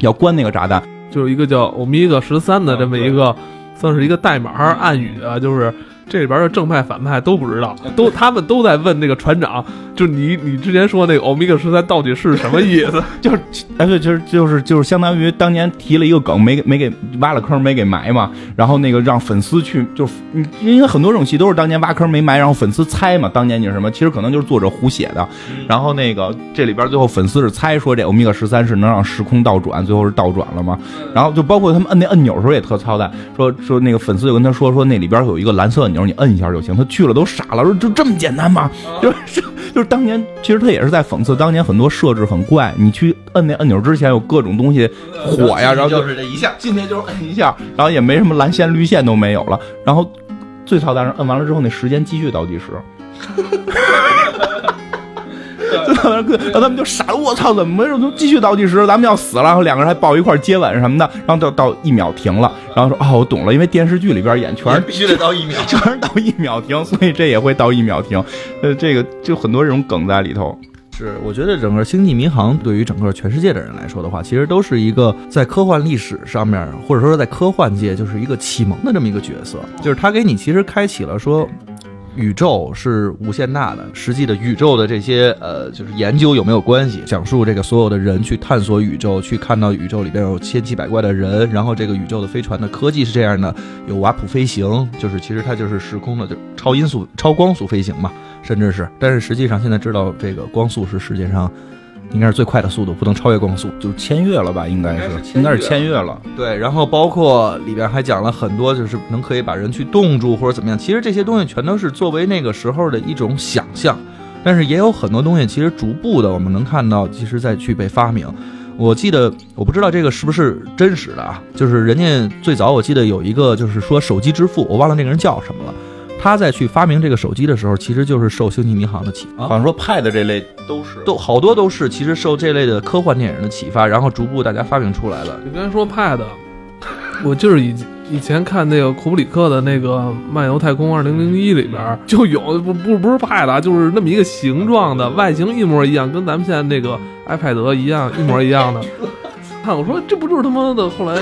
[0.00, 3.34] 要关那个炸弹，就是一个叫欧米伽十三的这么一个，
[3.74, 5.72] 算是一个代码暗语啊，就是。
[6.12, 9.64] 这里边的正派反派都不知道，都他们都在问那个船长，
[9.96, 13.02] 就你你之前说那个欧米伽十三到底是什么意思？
[13.22, 13.40] 就是
[13.78, 20.12] 哎对，就是就是就是相当于当年提了一个梗，没没给挖了坑没给埋嘛，然后那个让粉丝去，就是，
[20.60, 23.90] 因为很多这种戏都是当年挖坑没埋，然后粉丝猜嘛，当年你是什么？
[23.90, 25.26] 其实可能就是作者胡写的，
[25.66, 30.78] 然后那个这里边最后粉丝是猜说这欧米伽十三是能让时空倒转，最后是倒转了嘛？
[31.14, 35.88] 然后就包括他们摁那按钮时候也特操蛋，说说那个粉丝就跟他说说那里边有一个蓝色。
[35.92, 38.70] 钮你摁一下就行，他去了都傻了，说就这么简单吗？
[39.02, 39.42] 就是
[39.74, 44.88] 就是当年其实他也是在讽刺当年很多设置很怪，你去摁那按钮之前有各种东西
[45.24, 50.10] 火呀，然后就是这一下，今天就是摁一下，然后也没什么蓝线绿线都没有了，然后
[50.66, 52.66] 最操蛋是摁完了之后那时间继续倒计时。
[56.44, 58.10] 然后他们就傻了，我操，怎么没有？
[58.12, 59.42] 继续倒计时，咱们要死了。
[59.42, 62.50] 然后两个人还抱一块接吻什么的，然后到到一秒停了。
[62.74, 68.22] 然后说哦，我懂了，因为电视剧里边演全是 必须得到一秒， 全是到一秒停，所以这也会到一秒停。
[68.62, 70.58] 呃，这个就很多这种梗在里头。
[70.94, 81.48] 是，我觉得整个《星际迷航》对于整个全世界的人来说的话，其实都是一个在科幻历史上面，或者说在科幻界就是一个启蒙的这么一个角色，就是他给你其实开启了说。
[82.14, 87.02] 宇宙是无限大的，实际的宇宙的这些呃，就是研究有没有关系？
[87.06, 93.54] 讲述这个所有的人去探索宇宙，去看到宇宙里边有千奇百怪的人，然后这个宇宙的飞船的科技是这样的，
[93.88, 101.50] 有瓦普飞行，就是其实它就是时空的，就超音速、超光速飞行嘛，甚至是，但是实际上现在知道这个光速是世界上。
[102.14, 104.66] 应该是最快的速度，不能超越光速，就是签约了吧？
[104.68, 106.20] 应该是，应该是签约了。
[106.36, 110.78] 对，然后包括里边还讲了很多，就是能可以把人去冻住或者怎么样。
[110.78, 113.98] 其实这些东西全都是作为那个时候的一种想象，
[114.44, 118.26] 但是也有很多东西其实逐步的我们能看到，其实在去被发明。
[118.76, 121.40] 我记得我不知道这个是不是真实的啊？
[121.54, 125.74] 就是人家最早我记得有一个就是说手机支付，我忘了那个人叫什么了。
[126.22, 129.48] 他在去发明这个手机的时候，其实就是受《星际迷航》的启发。
[129.48, 135.36] 好像说 Pad 这类都是，都好多都是，其实受这类的科幻电影的启发，然后逐步大家发明出来的。
[135.44, 136.20] 你刚才说 Pad，
[137.24, 137.74] 我就是以
[138.08, 139.96] 以前看那个库布里克的那个
[140.32, 146.96] 《漫游太空二零零一》里边就有，不不不是 Pad，就是那么一个形状的，外形一模一样，跟咱们现在那个
[147.28, 148.80] iPad 一样，一模一样的。
[149.62, 151.14] 看我说这不就是他妈的后来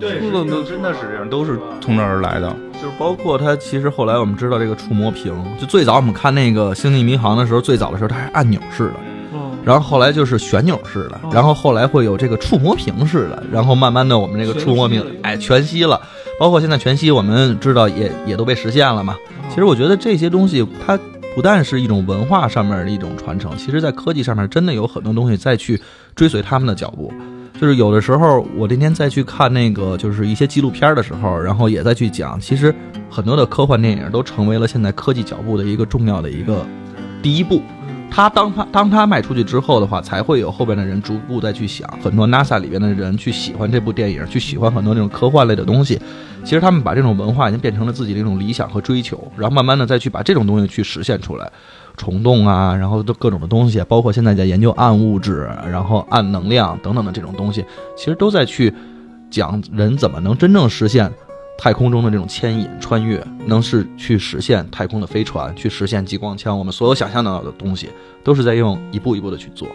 [0.00, 2.54] 对 出的那真的是这样，都是从那儿来的。
[2.74, 8.94] 就是包括它，其实后来我们知道这个触摸屏，就最早我们看那个《星际迷航》的时候，最早的时候它是按钮式的，
[9.38, 15.98] 哦然后后来就是旋钮式的哦，然后后来会有这个触摸屏式的，然后慢慢的我们这个触摸屏哎全息了，
[16.38, 19.16] 包括现在全息我们知道也也都被实现了嘛。
[19.48, 20.98] 其实我觉得这些东西它
[21.34, 25.80] 不但是一种文化上面的一种传承，其实在科技上面真的有很多东西再去
[26.14, 27.10] 追随他们的脚步。
[27.60, 32.74] 就是有的时候，我那天再去看那个就是一些纪录片的时候，然后也在去讲，其实
[33.08, 36.66] 很多的科幻电影都成为了现在科技脚步的一个重要的一个
[37.22, 37.62] 第一步。
[38.14, 46.00] 他当他当他卖出去之后的话，才会有后边的人逐步再去想，很多 NASA 里边的人去喜欢这部电影，去喜欢很多那种科幻类的东西。
[46.44, 51.50] 其实他们把这种文化已经变成了自己的一种理想和追求，然后慢慢的再去把这种东西去实现出来，
[51.96, 57.64] 虫洞啊，然后都各种的东西，包括现在在研究暗物质，然后暗能量等等的这种东西，
[57.96, 58.72] 其实都在去
[59.28, 61.10] 讲人怎么能真正实现
[61.56, 67.88] 太空中的这种牵引、穿越，能是去实现太空的飞船，去实现激光枪，我们所有想象得到的东西，
[68.22, 69.68] 都是在用一步一步的去做。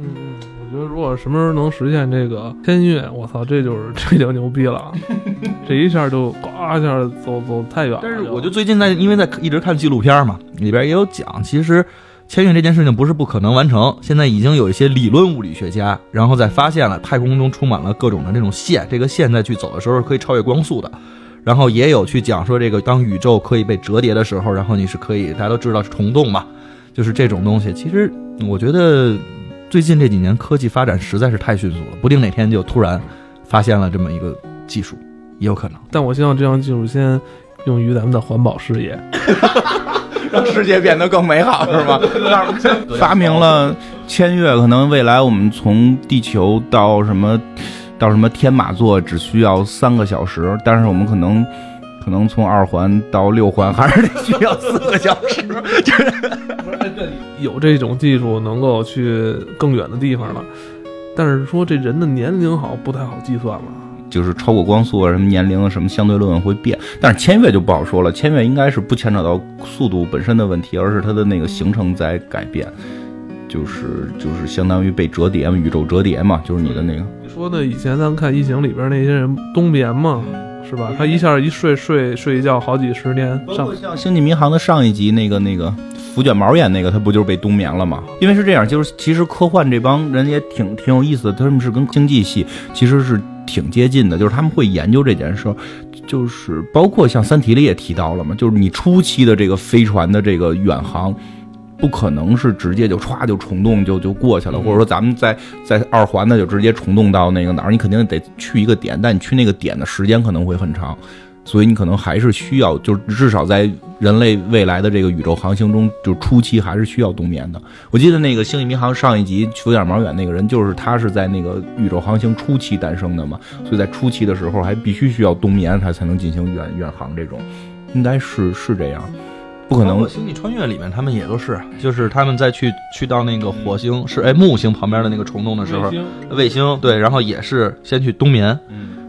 [0.00, 4.90] 嗯嗯，我觉得如果什么时候能实现这个天运，我操，这就是这就牛逼了，
[5.68, 8.00] 这一下就呱一下走走太远了。
[8.02, 11.84] 但是我就最近在，因为在一直看纪录片嘛，里边也有讲，其实
[12.28, 20.92] 签运这件事情不是不可能完成，现在已经有一些理论物理学家，然后在发现了太空中充满了各种的这种线，这个线在去走的时候可以超越光速的。
[21.42, 26.44] 然后也有去讲说，这个当宇宙可以被折叠的时候，然后你是可以，大家都知道是虫洞嘛，
[26.92, 27.72] 就是这种东西。
[27.72, 28.12] 其实
[28.46, 29.16] 我觉得
[29.70, 33.00] 最近这几年科技发展实在是太迅速了，不定哪天就突然
[33.42, 34.98] 发现了这么一个技术，
[35.38, 35.78] 也有可能。
[35.90, 37.18] 但我希望这项技术先
[37.64, 39.00] 用于咱们的环保事业。
[40.32, 42.00] 让世界变得更美好，是吗？
[42.98, 43.74] 发明了
[44.06, 47.40] 签约，可能未来我们从地球到什么
[47.98, 51.44] 到什么天马座只需要三个小时，但是我们可能
[52.04, 55.42] 可能从二环到六环还是得需要四个小时。
[55.84, 56.12] 就是
[57.40, 60.42] 有这种技术能够去更远的地方了，
[61.16, 63.64] 但是说这人的年龄好不太好计算了。
[64.10, 68.10] 就是超过光速啊，什么年龄啊，什么相对论会变，但是签月就不好说了。
[68.10, 72.66] 签月应该是不牵扯到速度本身的问题，而是它的那个行程在改变，
[73.48, 77.04] 就是就是相当于被折叠嘛，宇宙折叠嘛，就是你的那个。
[77.22, 80.22] 你说的以前咱看《异形》里边那些人冬眠嘛，
[80.68, 80.92] 是吧？
[80.96, 85.72] 他一下一睡睡睡一觉好几十年上包括像《星际迷航》的上一集那个那个
[86.14, 88.02] 福卷毛演那个，他不就是被冬眠了吗？
[88.20, 95.56] 因为是这样，就是其实科幻这帮人也挺挺有意思的，他们是跟经济系其实是挺接近的，就是他们会研究这件事儿。
[96.06, 101.14] 就是包括像《三体》里也提到了嘛，就是你初期的这个飞船的这个远航，
[101.76, 110.96] 不可能是直接就歘就虫洞就就过去了，或者说咱们在在二环呢就直接虫洞到那个哪儿，你肯定得去一个点，但你去那个点的时间可能会很长，
[111.48, 117.58] 所以你可能还是需要，就是至少在人类未来的这个宇宙航行中，就初期还是需要冬眠的。
[117.90, 127.40] 我记得那个《星际迷航》上一集有点毛远那个人，就是他是在那个宇宙航行初期诞生的嘛，所以在初期的时候还必须需要冬眠，他才能进行远远航这种，
[127.94, 129.02] 应该是是这样，
[129.70, 135.90] 不可能《星际穿越》里面，他们也都是，就是他们在去去到那个火星是哎木星旁边的那个虫洞的时候，
[136.30, 136.78] 卫星。
[136.82, 138.58] 对，然后也是先去冬眠，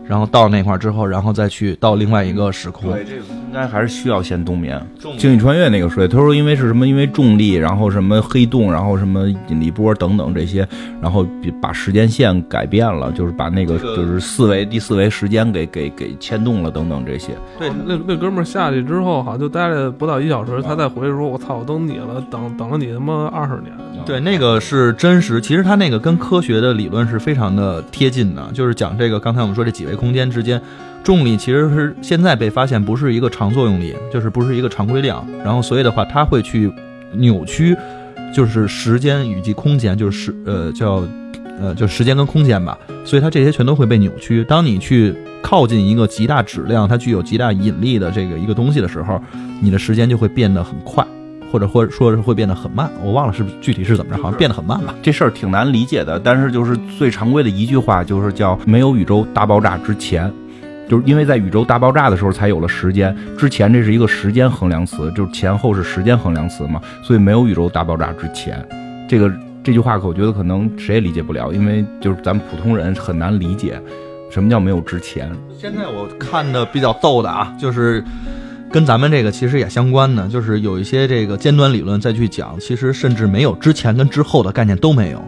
[0.10, 2.92] 然后到那块儿之后，然后再去到另外一个时空。
[2.92, 4.82] 对，这个应该还是需要先冬眠。
[5.20, 6.88] 星际穿越那个说，他说因为是什么？
[6.88, 10.68] 因为重力，然后什么黑洞，然后什么引力波等等这些，
[11.00, 17.34] 然后比把时间线改变了，就是把那个就是四维第四维时间给给给牵动了等等这些。
[17.60, 23.72] 对，那那哥们儿下去之后，好像就待了不到一小时，他再回去说：“我操，我等你了，等等了你他妈二十年。
[24.08, 25.40] 对，那个是真实。
[25.40, 30.62] 其实他那个跟科学的理论是非常的贴近的，就是讲这个刚才我们说这几维空间之间，
[31.04, 35.28] 重力其实是现在被发现不是一个常作用力，就是不是一个常规量。
[35.44, 36.72] 然后所以的话，它会去
[37.12, 37.76] 扭曲，
[38.34, 41.04] 就是时间以及空间，就是时呃叫
[41.60, 42.78] 呃就时间跟空间吧。
[43.06, 44.44] 所以它这些全都会被扭曲。
[44.46, 49.22] 当你去靠近一个极大质量、它具有极大引力的这个一个东西的时候，
[49.62, 51.06] 你的时间就会变得很快。
[51.52, 54.94] 或者或者说是会变得很慢，我忘了是不是具体是怎么着，好像变得很慢吧。
[55.02, 60.32] 这事儿挺难理解的，但是就是最常规的一句话就是叫“没有宇宙大爆炸之前”，
[60.88, 68.64] 就是因为在宇宙大爆炸的时候才有了时间，之前这是一个时间衡量词，就是前后是时间衡量词嘛，所以没有宇宙大爆炸之前，
[69.08, 69.32] 这个
[69.64, 73.82] 这句话我觉得可能谁也理解不了，因为就是咱们普通人很难理解
[74.32, 75.32] 什么叫没有之前。
[75.58, 78.04] 现在我看的比较逗的啊，就是
[78.72, 85.24] 跟咱们这个其实也相关的，就是有一些这个尖端理论再去讲，其实甚至没有之前跟之后的概念都没有。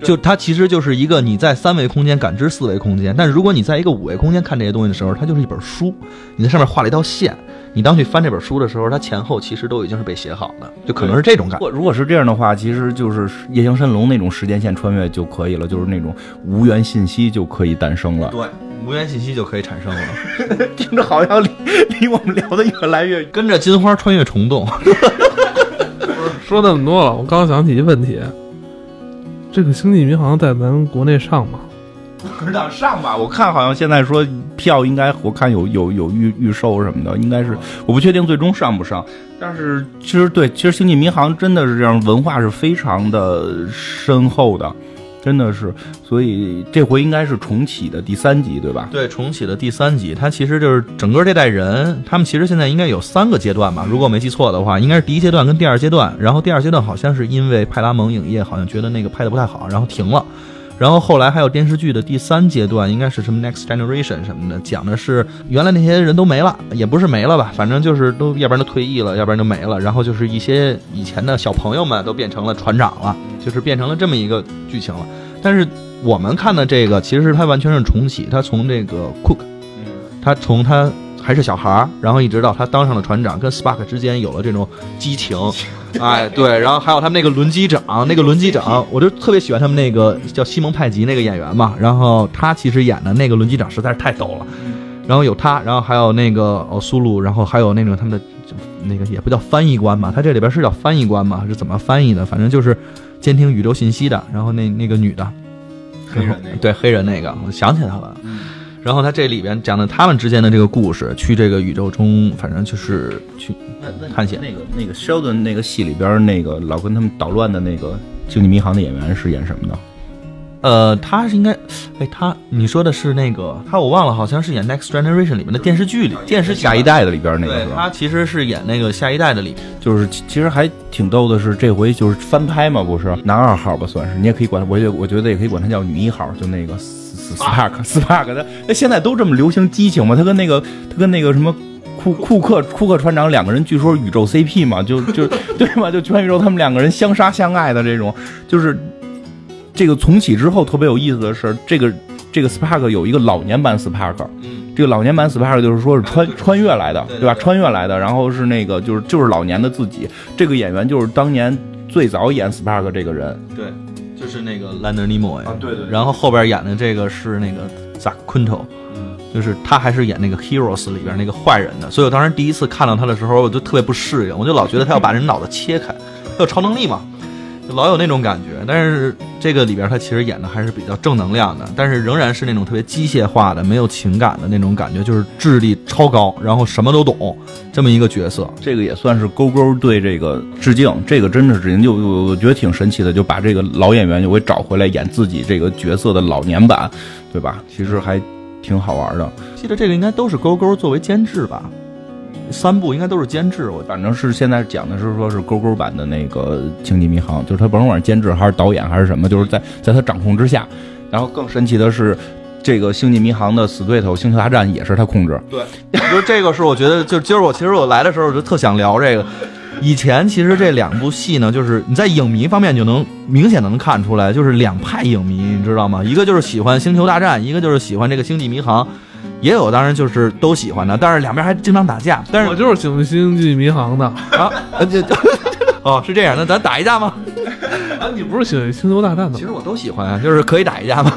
[0.00, 5.92] 就它其实就是一个你在三维空间感知四维空间，但是如果你在一个五维空间看这些东西的时候，它就是一本书，
[6.36, 7.36] 你在上面画了一道线，
[7.72, 11.66] 你当去翻这本书的时候，它前后其实都已经是被写好的，就可能是这种感觉。
[11.66, 16.14] 如果如果是这样的话，其实就是夜行神龙那种时间线穿越就可以了，就是那种
[16.46, 18.28] 无源信息就可以诞生了。
[18.30, 18.46] 对，
[18.88, 21.50] 无源信息就可以产生了， 听着好像离
[22.00, 24.66] 离我们聊的越来越跟着金花穿越虫洞。
[26.46, 28.18] 说那么多了，我刚想起一问题，
[29.52, 31.58] 这个《星际迷航》在咱国内上吗？
[32.40, 33.14] 不让上吧？
[33.14, 39.04] 我看好像现在说票应该，我看有有有预预售什么的，应该是我不确定最终上不上。
[39.38, 44.74] 但是其实对，其实《星际迷航》真的是这样，文化是非常的深厚的，
[45.22, 45.72] 真的是。
[46.06, 48.88] 所以这回应该是重启的第三集，对吧？
[48.90, 56.14] 对，重启的第三集，它其实就是整个这代人，他们其实现在应该有三个阶段吧，如果我没记错的话，应该是第一阶段跟第二阶段。
[56.18, 60.24] 然后第二阶段好像是因为派拉蒙影业好像觉得那个拍的不太好，然后停了。
[60.78, 69.80] 然后后来还有电视剧的第三阶段，应该是什么 Next Generation 什么的，讲的是原来那些人都没了，也不是没了吧，反正就是都要不然都退役了，要不然就没了。
[69.80, 75.04] 然后就是一些以前的小朋友们都变成了船长了，就是变成了这么一个剧情了。
[75.42, 75.66] 但是
[76.04, 79.38] 我们看的这个，其实它完全是重启，它从这个 Cook，
[80.22, 80.88] 他从他
[81.20, 85.36] 还是小孩儿，然后一直到他当上了船长，跟 Spark 之间有了这种激情。
[86.00, 91.74] 哎，对，然后还有他们那个轮机长，那个轮机长，我就特别喜欢他们那个叫西蒙派吉那个演员嘛。
[91.78, 94.46] 然后他其实演的那个轮机长实在是太逗了。
[95.06, 98.20] 然后有他，然后还有那个哦苏鲁，然后还有那种他们的
[98.84, 102.26] 那个也不叫翻译官吧，他这里边是叫翻译官嘛，是怎么翻译的？
[102.26, 102.76] 反正就是
[103.20, 104.22] 监听宇宙信息的。
[104.32, 105.26] 然后那那个女的，
[106.12, 108.14] 黑人那个对黑人那个，我想起来了。
[108.88, 113.54] 然后他这里边讲的他们之间的这个故事，去这个宇宙中，反正就是去
[114.14, 114.40] 探险。
[114.40, 117.88] 那个那个 Sheldon 那个戏里边那个老跟他们捣乱的那个
[118.32, 119.78] 《星际迷航》的演员是演什么的？
[120.62, 121.52] 呃，他是应该，
[121.98, 127.66] 哎，他你说的是那个他我忘了，好像是演《Next Generation》里面的电视剧里电视剧下一代的里边那个？
[127.76, 133.86] 他其实是演那个下一代的里，就是其其实还挺逗的是，这回就是翻拍嘛，不是男二号吧？
[133.86, 136.74] 算是你也可以管，我也我觉得也可以管他叫女一号，就那个
[137.34, 138.46] Spark Spark 的。
[138.66, 140.14] 那现在都这么流行激情嘛？
[140.16, 141.54] 他跟那个他跟那个什么
[142.02, 145.26] 库库克库克船长两个人，据说宇宙 CP 嘛，就就
[145.58, 145.90] 对嘛？
[145.90, 148.14] 就全宇宙他们两个人相杀相爱的这种，
[148.46, 148.78] 就是
[149.74, 151.92] 这个重启之后特别有意思的是，这个
[152.30, 157.34] 这个 Spark 有一个老年版 Spark，嗯，这个老年版 Spark 就是说是穿穿越来的，对对吧？
[157.34, 161.56] 穿越来的，然后是那个就是就是老年的自己，这个演员就是当年
[161.88, 163.64] 最早演 Spark 这个人，对，
[164.28, 165.90] 就是那个兰德尼莫呀，啊对对对。
[165.90, 167.66] 然后后边演的这个是那个
[167.98, 168.60] Zack Quinto，
[169.34, 175.94] 就是他还是演那个 Heroes 里边那个坏人的，所以我当时第一次看到他的时候，我就特别不适应，我就老觉得他要把人脑子切开，
[176.36, 177.00] 他有超能力嘛，
[177.68, 178.64] 就老有那种感觉。
[178.66, 187.36] 但是这个里边他其实演的还是比较正能量的，但是仍然是那种特别机械化的、没有情感的那种感觉，就是智力超高，然后什么都懂
[187.70, 188.48] 这么一个角色。
[188.60, 196.90] 这个也算是勾勾对这个致敬，这个真的是致敬，就我我觉得挺神奇的，就把这个老演员就给找回来演自己这个角色的老年版，
[197.32, 197.62] 对吧？
[197.68, 198.20] 其实还
[198.62, 199.30] 挺好玩的。
[199.54, 201.68] 记得这个应该都是勾勾作为监制吧，
[202.50, 210.66] 三部应该都是监制，我反正是现在讲的是说是勾勾版的那个《星际迷航》，就是他甭管是监制还是导演还是什么，就是在在他掌控之下。
[211.10, 212.16] 然后更神奇的是，
[212.62, 215.40] 这个《星际迷航》的死对头《星球大战》也是他控制。
[215.50, 215.62] 对，
[216.12, 219.24] 就这个是我觉得，就今儿我其实我来的时候我就特想聊这个。
[219.80, 226.02] 以前其实这两部戏呢，就是你在影迷方面就能明显地能看出来，就是两派影迷，你知道吗？
[226.02, 228.82] 一个就是喜欢《星球大战》，一个就是喜欢这个《星际迷航》，
[229.40, 232.22] 也有当然就是都喜欢的，但是两边还经常打架。
[232.32, 234.04] 但是我就是喜欢《星际迷航》的
[234.36, 235.00] 啊，呃就
[235.82, 237.14] 哦是这样，那咱打一架吗？
[238.00, 239.34] 啊，你不是喜欢《星球大战》的吗？
[239.36, 241.12] 其实我都喜欢啊，就是可以打一架吗？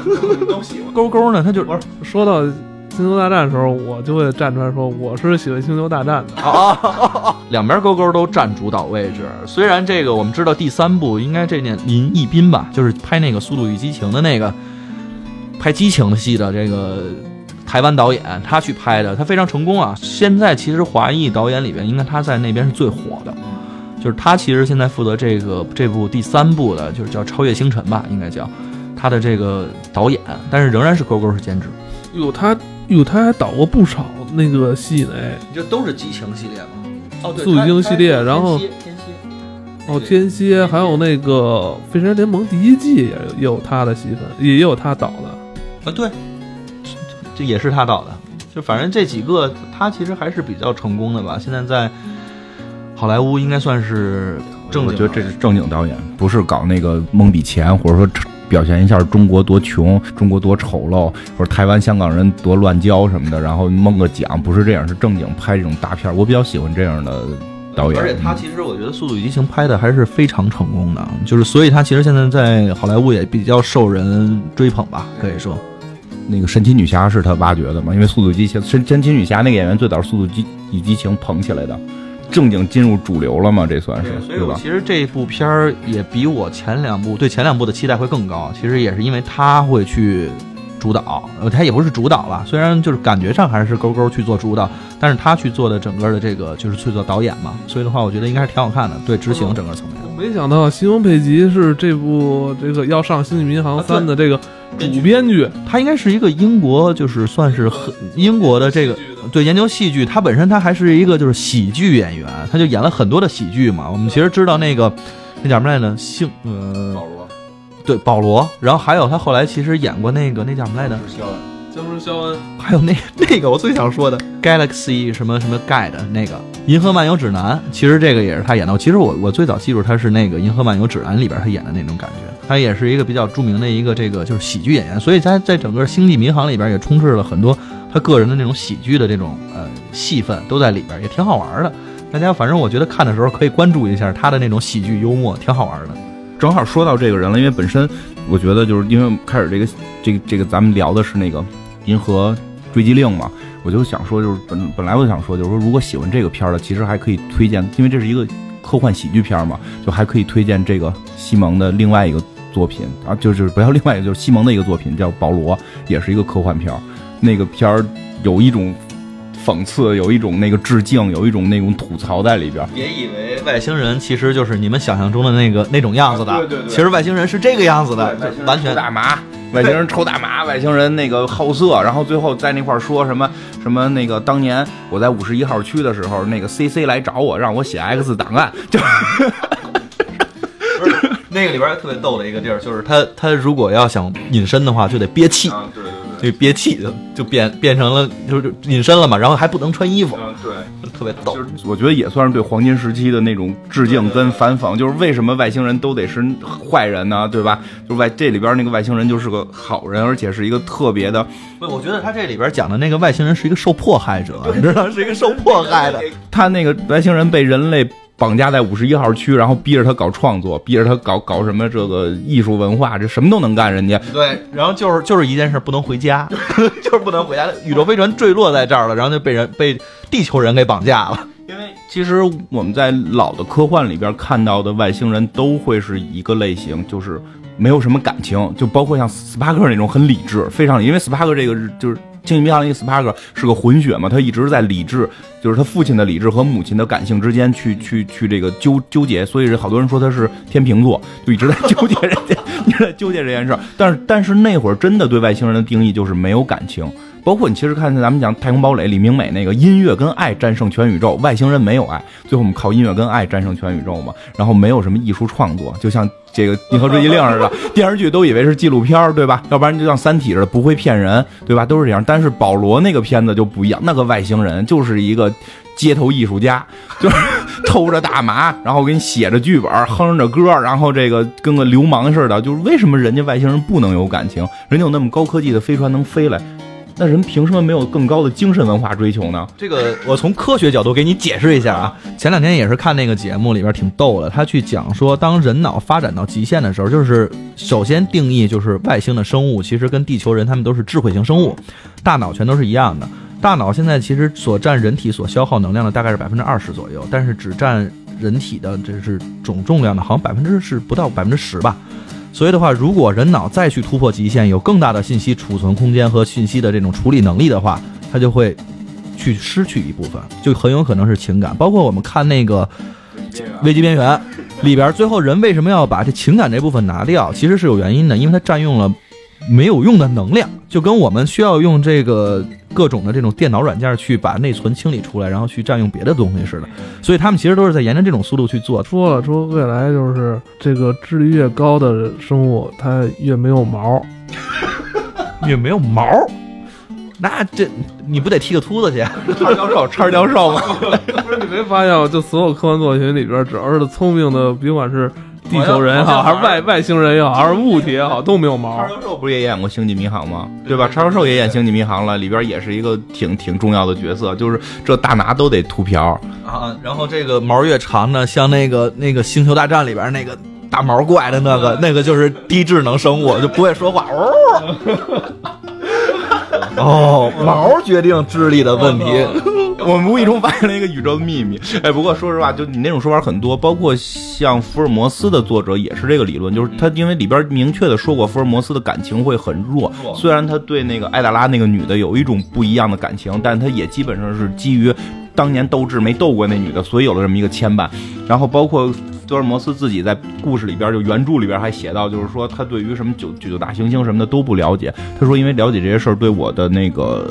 [0.48, 0.92] 都喜欢。
[0.92, 1.64] 勾勾呢，他就
[2.02, 2.42] 说到
[2.96, 6.42] 《星球大战》的时候，我就会站出来说我是喜欢《星球大战》的。
[6.42, 7.36] 啊！
[7.50, 9.22] 两边勾勾都占主导位置。
[9.46, 14.52] 虽然这个我们知道第三部应该这年林一斌吧，就是拍那个《速度与激情》的那个
[15.58, 17.04] 拍激情的戏的这个
[17.72, 19.94] 台湾导演，他去拍的，他非常成功啊。
[19.96, 23.32] 现在其实华裔导演里边，应该他在那边是最火的。
[23.98, 28.46] 就是他其实现在负责这个这部第三部的，就是叫《超越星辰》吧，应该叫
[28.94, 31.68] 他的这个导演，但是仍然是勾勾是监制。
[32.12, 32.54] 哟，他
[32.88, 34.04] 哟他还导过不少
[34.34, 36.68] 那个戏呢，哎，这都是激情系列吗？
[37.22, 45.90] 哦，对，速度与激情系列然后天蝎哦，天蝎，还有那个《飞驰联盟》第一季也有他的戏份，也有他导的。
[45.90, 46.10] 啊，对，
[47.36, 48.10] 这这也是他导的。
[48.54, 51.38] 就反正这几个，他其实还是比较成功的吧。
[51.40, 51.90] 现在在
[52.94, 54.38] 好莱坞应该算是
[54.70, 54.92] 正经。
[54.92, 58.06] 我觉得这是正经导演，不是搞那个蒙笔钱或者说
[58.50, 66.14] 表现一下中国多穷，中国多丑陋，或者台湾、香港人多乱交什么的，然后蒙个奖，不是这样，是正经拍这种大片儿。
[66.14, 67.22] 我比较喜欢这样的
[67.74, 75.56] 导演，而且他其实我觉得《速度与激情》拍的还是非常成功的，就是所以他其实现在在好莱坞也比较受人追捧吧，可以说。
[76.28, 77.92] 那个神奇女侠是他挖掘的嘛？
[77.92, 81.78] 因为《速度与激情》神神奇女侠那个演员最早是《速度激与激情》捧起来的，
[82.30, 83.66] 正经进入主流了嘛？
[83.66, 84.54] 这算是所以对吧？
[84.54, 88.52] 我其实这部片儿也比我前两部对前两部的期待会更高。
[88.58, 90.28] 其实也是因为他会去
[90.82, 94.68] 主导，呃，他也不是主导了，虽然就是感觉上还是勾勾去做主导，
[94.98, 99.96] 但是他去做的整个的这个就是去做导演嘛，所以的话，我觉得应该是挺好看的，对执行整个层面。
[100.16, 104.36] 没想到西蒙佩吉是这部这个要上《星际迷航三》的这个
[104.78, 108.96] 主编剧，他应该是一个英国，就是算是很英国的这个
[109.30, 113.88] 对研究戏剧，他本身他还是一个就是喜剧演员，他就演了很多的喜剧嘛。
[113.88, 114.92] 我们其实知道那个
[115.42, 115.96] 那叫什么来着？
[115.96, 117.21] 姓呃保罗，
[117.84, 120.96] 对保罗，然后还有他后来其实演过那个那叫什么来着？
[121.74, 126.34] 僵尸肖恩，还有那 那个我最想说的 Galaxy 什么什么 Guide 那个
[126.66, 128.76] 《银河漫游指南》，其实这个也是他演的。
[128.76, 132.30] 其实我我最早记住他是那个《银河漫游指南》里边他演的那种感觉。
[132.46, 137.56] 他也是一个比较著名的一个这个就是喜剧演员，所以他在整个《星际迷航》里边也充斥了很多
[137.90, 141.72] 他个人的那种喜剧的这种呃戏份都在里边，也挺好玩的。
[142.10, 145.94] 大家反正我觉得看的时候可以关注一下他的那种喜剧幽默，挺好玩的。
[146.42, 147.88] 正好说到这个人了，因为本身
[148.28, 149.68] 我觉得就是因为开始这个
[150.02, 151.38] 这个这个咱们聊的是那个
[151.84, 152.36] 《银河
[152.74, 153.30] 追击令》嘛，
[153.62, 158.26] 我就想说就是本本来我就想说就是说如果喜欢这个片儿的，其实还可以推荐，因为这是一个
[158.60, 162.20] 科幻喜剧片嘛，就还可以推荐这个西蒙的另外一个
[162.52, 166.80] 作品啊，就是不要另外一个就是西蒙的一个作品叫《保罗》，也是一个科幻片儿，
[167.20, 167.86] 那个片儿
[168.24, 168.74] 有一种
[169.44, 172.66] 讽刺，有一种那个致敬，有一种那种吐槽在里边。
[172.74, 176.68] 别以为外星人其实就是你们想象中的那个那种样子的，对对对。
[176.68, 178.16] 其实外星人是这个样子的，
[178.46, 178.72] 完全。
[178.72, 179.18] 抽大麻，
[179.52, 183.30] 外星人抽大麻，外星人那个好色，然后最后在那块儿说什么
[183.62, 188.80] 什么那个当年我在五十一号区的时候，那个 CC 来找我，让我写 X 档案，就
[191.28, 195.92] 那个里边特别逗的一个地儿，就是他他如果要想隐身的话，就得憋气，对对
[196.22, 200.52] 就憋气就就变变成了就是隐身了嘛，然后还不能穿衣服，对。
[200.92, 201.42] 特别逗就。
[201.42, 206.22] 是我觉得也算是对黄金时期的那种致敬跟反讽，就是为什么外星人都得是
[206.70, 207.26] 坏人呢？
[207.26, 207.58] 对吧？
[207.88, 211.26] 就外这里边那个外星人就是个好人，而且是一个特别的，
[211.58, 216.00] 不，我觉得他这里边讲的那个外星人是一个受迫害者，你知道，是一个受迫害的。
[216.30, 226.28] 他那个外星人被人类绑架在五十一号区，然后逼着他搞创作，逼着他搞搞什么这个艺术文化，这什么都能干，人家对，然后就是就是一件事，不能回家，
[226.82, 227.48] 就是不能回家。
[227.64, 229.76] 宇宙飞船坠落在这儿了，然后就被人被
[230.10, 231.26] 地球人给绑架了。
[231.48, 237.20] 因为其实我们在老的科幻里边看到的外星人都会是一个类型，就是
[237.56, 245.08] 没有什么感情，就包括像斯帕克那种很理智，非常因为斯帕克这个是就是《星际迷航》那个斯帕克是个混血嘛，他一直在理智，
[245.42, 253.58] 就是他父亲的理智和母亲的感性之间去 去去这个纠纠结，所以好多人说他是天秤座，就一直在纠结人家，一直在纠结这件事。
[253.76, 256.88] 但是 但是那会儿真的对外星人的定义就是没有感情。
[257.24, 264.12] 包括你其实看咱们讲《太空堡垒》李明美那个音乐跟爱战胜全宇宙，外星人没有爱，最后我们靠音乐跟爱战胜全宇宙嘛。
[264.36, 269.42] 然后没有什么艺术创作，就像这个《银河追击令》似的， 电视剧都以为是纪录片儿，对吧？
[269.50, 271.66] 要不然就像《三体》似的，不会骗人，对吧？
[271.66, 272.02] 都是这样。
[272.06, 275.32] 但是保罗那个片子就不一样，那个外星人就是一个
[275.76, 276.64] 街头艺术家，
[277.00, 277.16] 就是
[277.66, 282.40] 偷着大麻，然后给你写着剧本，哼着歌，然后这个跟个流氓似的。
[282.40, 284.46] 就是为什么人家外星人不能有感情？
[284.68, 286.40] 人家有那么高科技的飞船能飞来，
[287.02, 289.44] 那人凭什么没有更高的精神文化追求呢？
[289.58, 291.92] 这个我从科学角度给你解释一下啊。
[292.16, 301.56] 前两天也是看那个节目里边挺逗的，他去讲说，当人脑发展到极限的时候，就是首先定义就是外星的生物其实跟地球人他们都是智慧型生物，
[302.04, 303.08] 大脑全都是一样的。
[303.40, 307.90] 大脑现在其实所占人体所消耗能量的大概是百分之二十左右，但是只占
[308.20, 311.76] 人体的这是总重量的，好像百分之是不到百分之十吧。
[312.32, 317.80] 所以的话，如果人脑再去突破极限，有更大的信息储存空间和信息的这种处理能力的话，
[318.10, 318.56] 它就会
[319.16, 321.54] 去失去一部分，就很有可能是情感。
[321.56, 322.68] 包括我们看那个
[323.62, 324.08] 《危机边缘》
[324.62, 327.32] 里边，最后人为什么要把这情感这部分拿掉？
[327.32, 328.92] 其实是有原因的，因为它占用了
[329.50, 332.44] 没有用的能量，就跟我们需要用这个
[332.74, 336.68] 各种的这种电脑软件去把内存清理出来，然后去占用别的东西似的。
[337.00, 338.82] 所以他们其实都是在沿着这种速度去做。
[338.84, 344.04] 说了说未来就是这个智力越高的生物，它越没有毛。
[345.46, 346.08] 越没有毛，
[347.18, 347.68] 那这
[348.06, 349.00] 你不得剃个秃子去？
[349.34, 350.60] 叉教授，叉教授吗？
[351.26, 352.06] 不是你没发现吗？
[352.06, 355.10] 就所有科幻作品里边，只要是聪明的，甭管是
[355.52, 358.88] 地球人也好，还是外外星人也好，还是物体也好，都没有毛叉。
[358.88, 360.48] 教授不是也演过《星际迷航》吗？
[360.66, 360.88] 对吧？
[360.92, 366.18] 叉教授也演《星际迷航》了，里边也是一个挺挺重要的角色，就是这大拿都得秃瓢。
[366.46, 370.36] 啊，然后这个毛越长呢，像那个那个星球大战里边那个
[370.70, 374.06] 大毛怪的那个，那个就是低智能生物，就不会说话。
[374.10, 374.32] 哦，
[376.76, 379.04] 哦，毛决定智力的问题。
[379.86, 381.60] 我们无意中发现了一个宇宙的秘密。
[381.82, 394.92] 哎，不过说实话，就你那种说法很多，包括像福尔摩斯的作者也是这个理论，就是他因为里边明确的说过，福尔摩斯的感情会很弱，虽然他对那个艾达拉那个女的有一种不一样的感情，但他也基本上是基于
[395.34, 397.88] 当年斗智没斗过那女的，所以有了这么一个牵绊。
[398.28, 398.92] 然后包括
[399.28, 404.92] 福尔摩斯自己在故事里边，就原著里边还写到，就是说他对于什么九九大行星什么的都不了解。
[405.18, 407.26] 他说，因为了解这些事儿对我的那个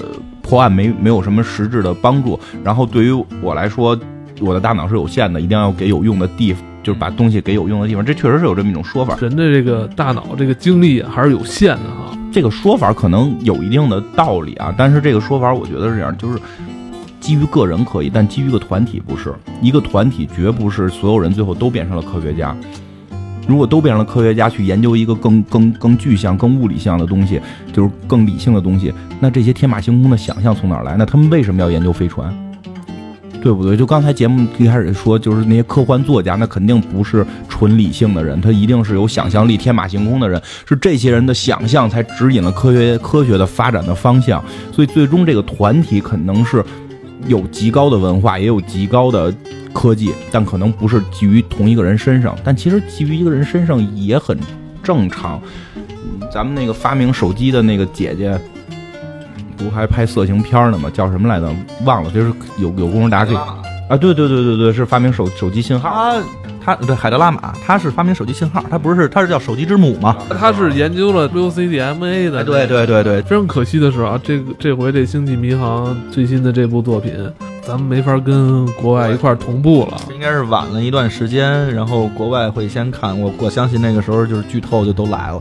[0.52, 2.38] 破案没没有什么实质的帮助。
[2.62, 3.98] 然后对于我来说，
[4.42, 8.04] 我的大脑是有限的，一定要给有用的地方，就是把东西给有用的地方。
[8.04, 9.16] 这确实是有这么一种说法。
[9.22, 12.12] 人的这个大脑这个精力还是有限的哈。
[12.34, 16.38] 这个说法可能有一定的道理啊，但是这个说法我觉得是这样，就是
[17.22, 19.34] 基于个人可以，但基于一个团体不是。
[19.62, 22.54] 一个团体绝不是所有人最后都变成了科学家。
[23.52, 27.42] 如果都变成了科学家去研究一个更更更具象、更物理性的东西，
[27.74, 30.96] 就是更理性的东西，那这些天马行空的想象从哪儿来？
[30.98, 32.34] 那他们为什么要研究飞船？
[33.44, 33.76] 对不对？
[33.76, 44.44] 就刚才节目一开始说，就是那些科幻作家，那肯定不是纯理性的人，他一定是有想象力、天马行空的人，是这些人的想象才指引了科学科学的发展的方向。
[44.72, 46.64] 所以最终这个团体可能是
[47.28, 49.34] 有极高的文化，也有极高的
[49.74, 52.36] 科技，但可能不是基于同一个人身上。
[52.44, 54.38] 但其实基于一个人身上也很
[54.84, 55.42] 正常。
[55.76, 55.82] 嗯
[56.32, 58.40] 咱们那个发明手机的那个姐姐。
[59.58, 60.90] 不还拍色情片呢吗？
[60.92, 61.48] 叫什么来着？
[61.86, 65.88] 忘了，就是有有功夫大家可以啊，对对对对对，是发明手手机信号。
[65.88, 66.24] 他
[66.64, 70.16] 他对海德拉玛，他是发明手机信号，他不是他是叫手机之母嘛？
[70.30, 72.40] 他是研究了 WCDMA 的。
[72.40, 77.14] 哎对对对对，非常可惜的是啊，这个这回这《星际迷航》最新的这部作品，
[77.64, 79.98] 咱们没法跟国外一块儿同步了。
[80.14, 83.20] 应该是晚了一段时间，然后国外会先看。
[83.20, 85.40] 我我相信那个时候就是剧透就都来了。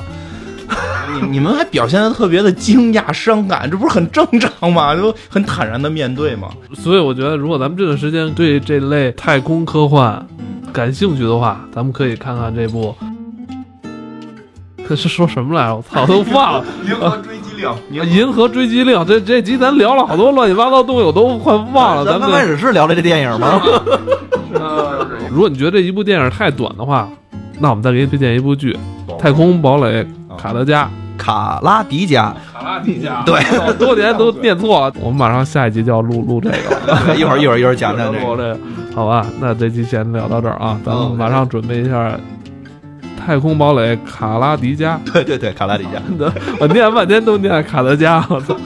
[1.21, 4.95] 你你们还表现的特别的惊讶伤感，这不是很正常吗？
[4.97, 6.49] 就很坦然的面对吗？
[6.75, 10.25] 所以我觉得，如果咱们这段时间对这类太空科幻
[10.73, 12.95] 感兴趣的话，咱们可以看看这部。
[14.89, 15.77] 这 是说什么来着？
[15.77, 16.65] 我操，都忘了。
[16.85, 22.05] 银河追击令， 银河追击令，这这集咱聊了好多乱七八糟东西，我都快忘了。
[22.05, 23.61] 咱刚开始是聊的这电影吗？
[25.31, 27.09] 如果你觉得这一部电影太短的话，
[27.59, 28.77] 那我们再给你推荐一部剧
[29.17, 30.07] 《太空堡垒
[30.37, 30.85] 卡德加》。
[31.23, 34.95] 卡拉迪加，卡拉迪加，对，好多年都念错了。
[35.01, 38.37] 我们马上下一集就要录录这个 了，一会儿一会儿一会儿讲讲这个。
[38.37, 38.59] 这个，
[38.95, 39.27] 好吧？
[39.39, 42.09] 那这期先聊到这儿啊，咱们马上准备一下
[43.19, 44.99] 《太空堡垒卡拉迪加》。
[45.13, 46.01] 对对对，卡拉迪加。
[46.59, 48.57] 我念半天都念卡德加，我操！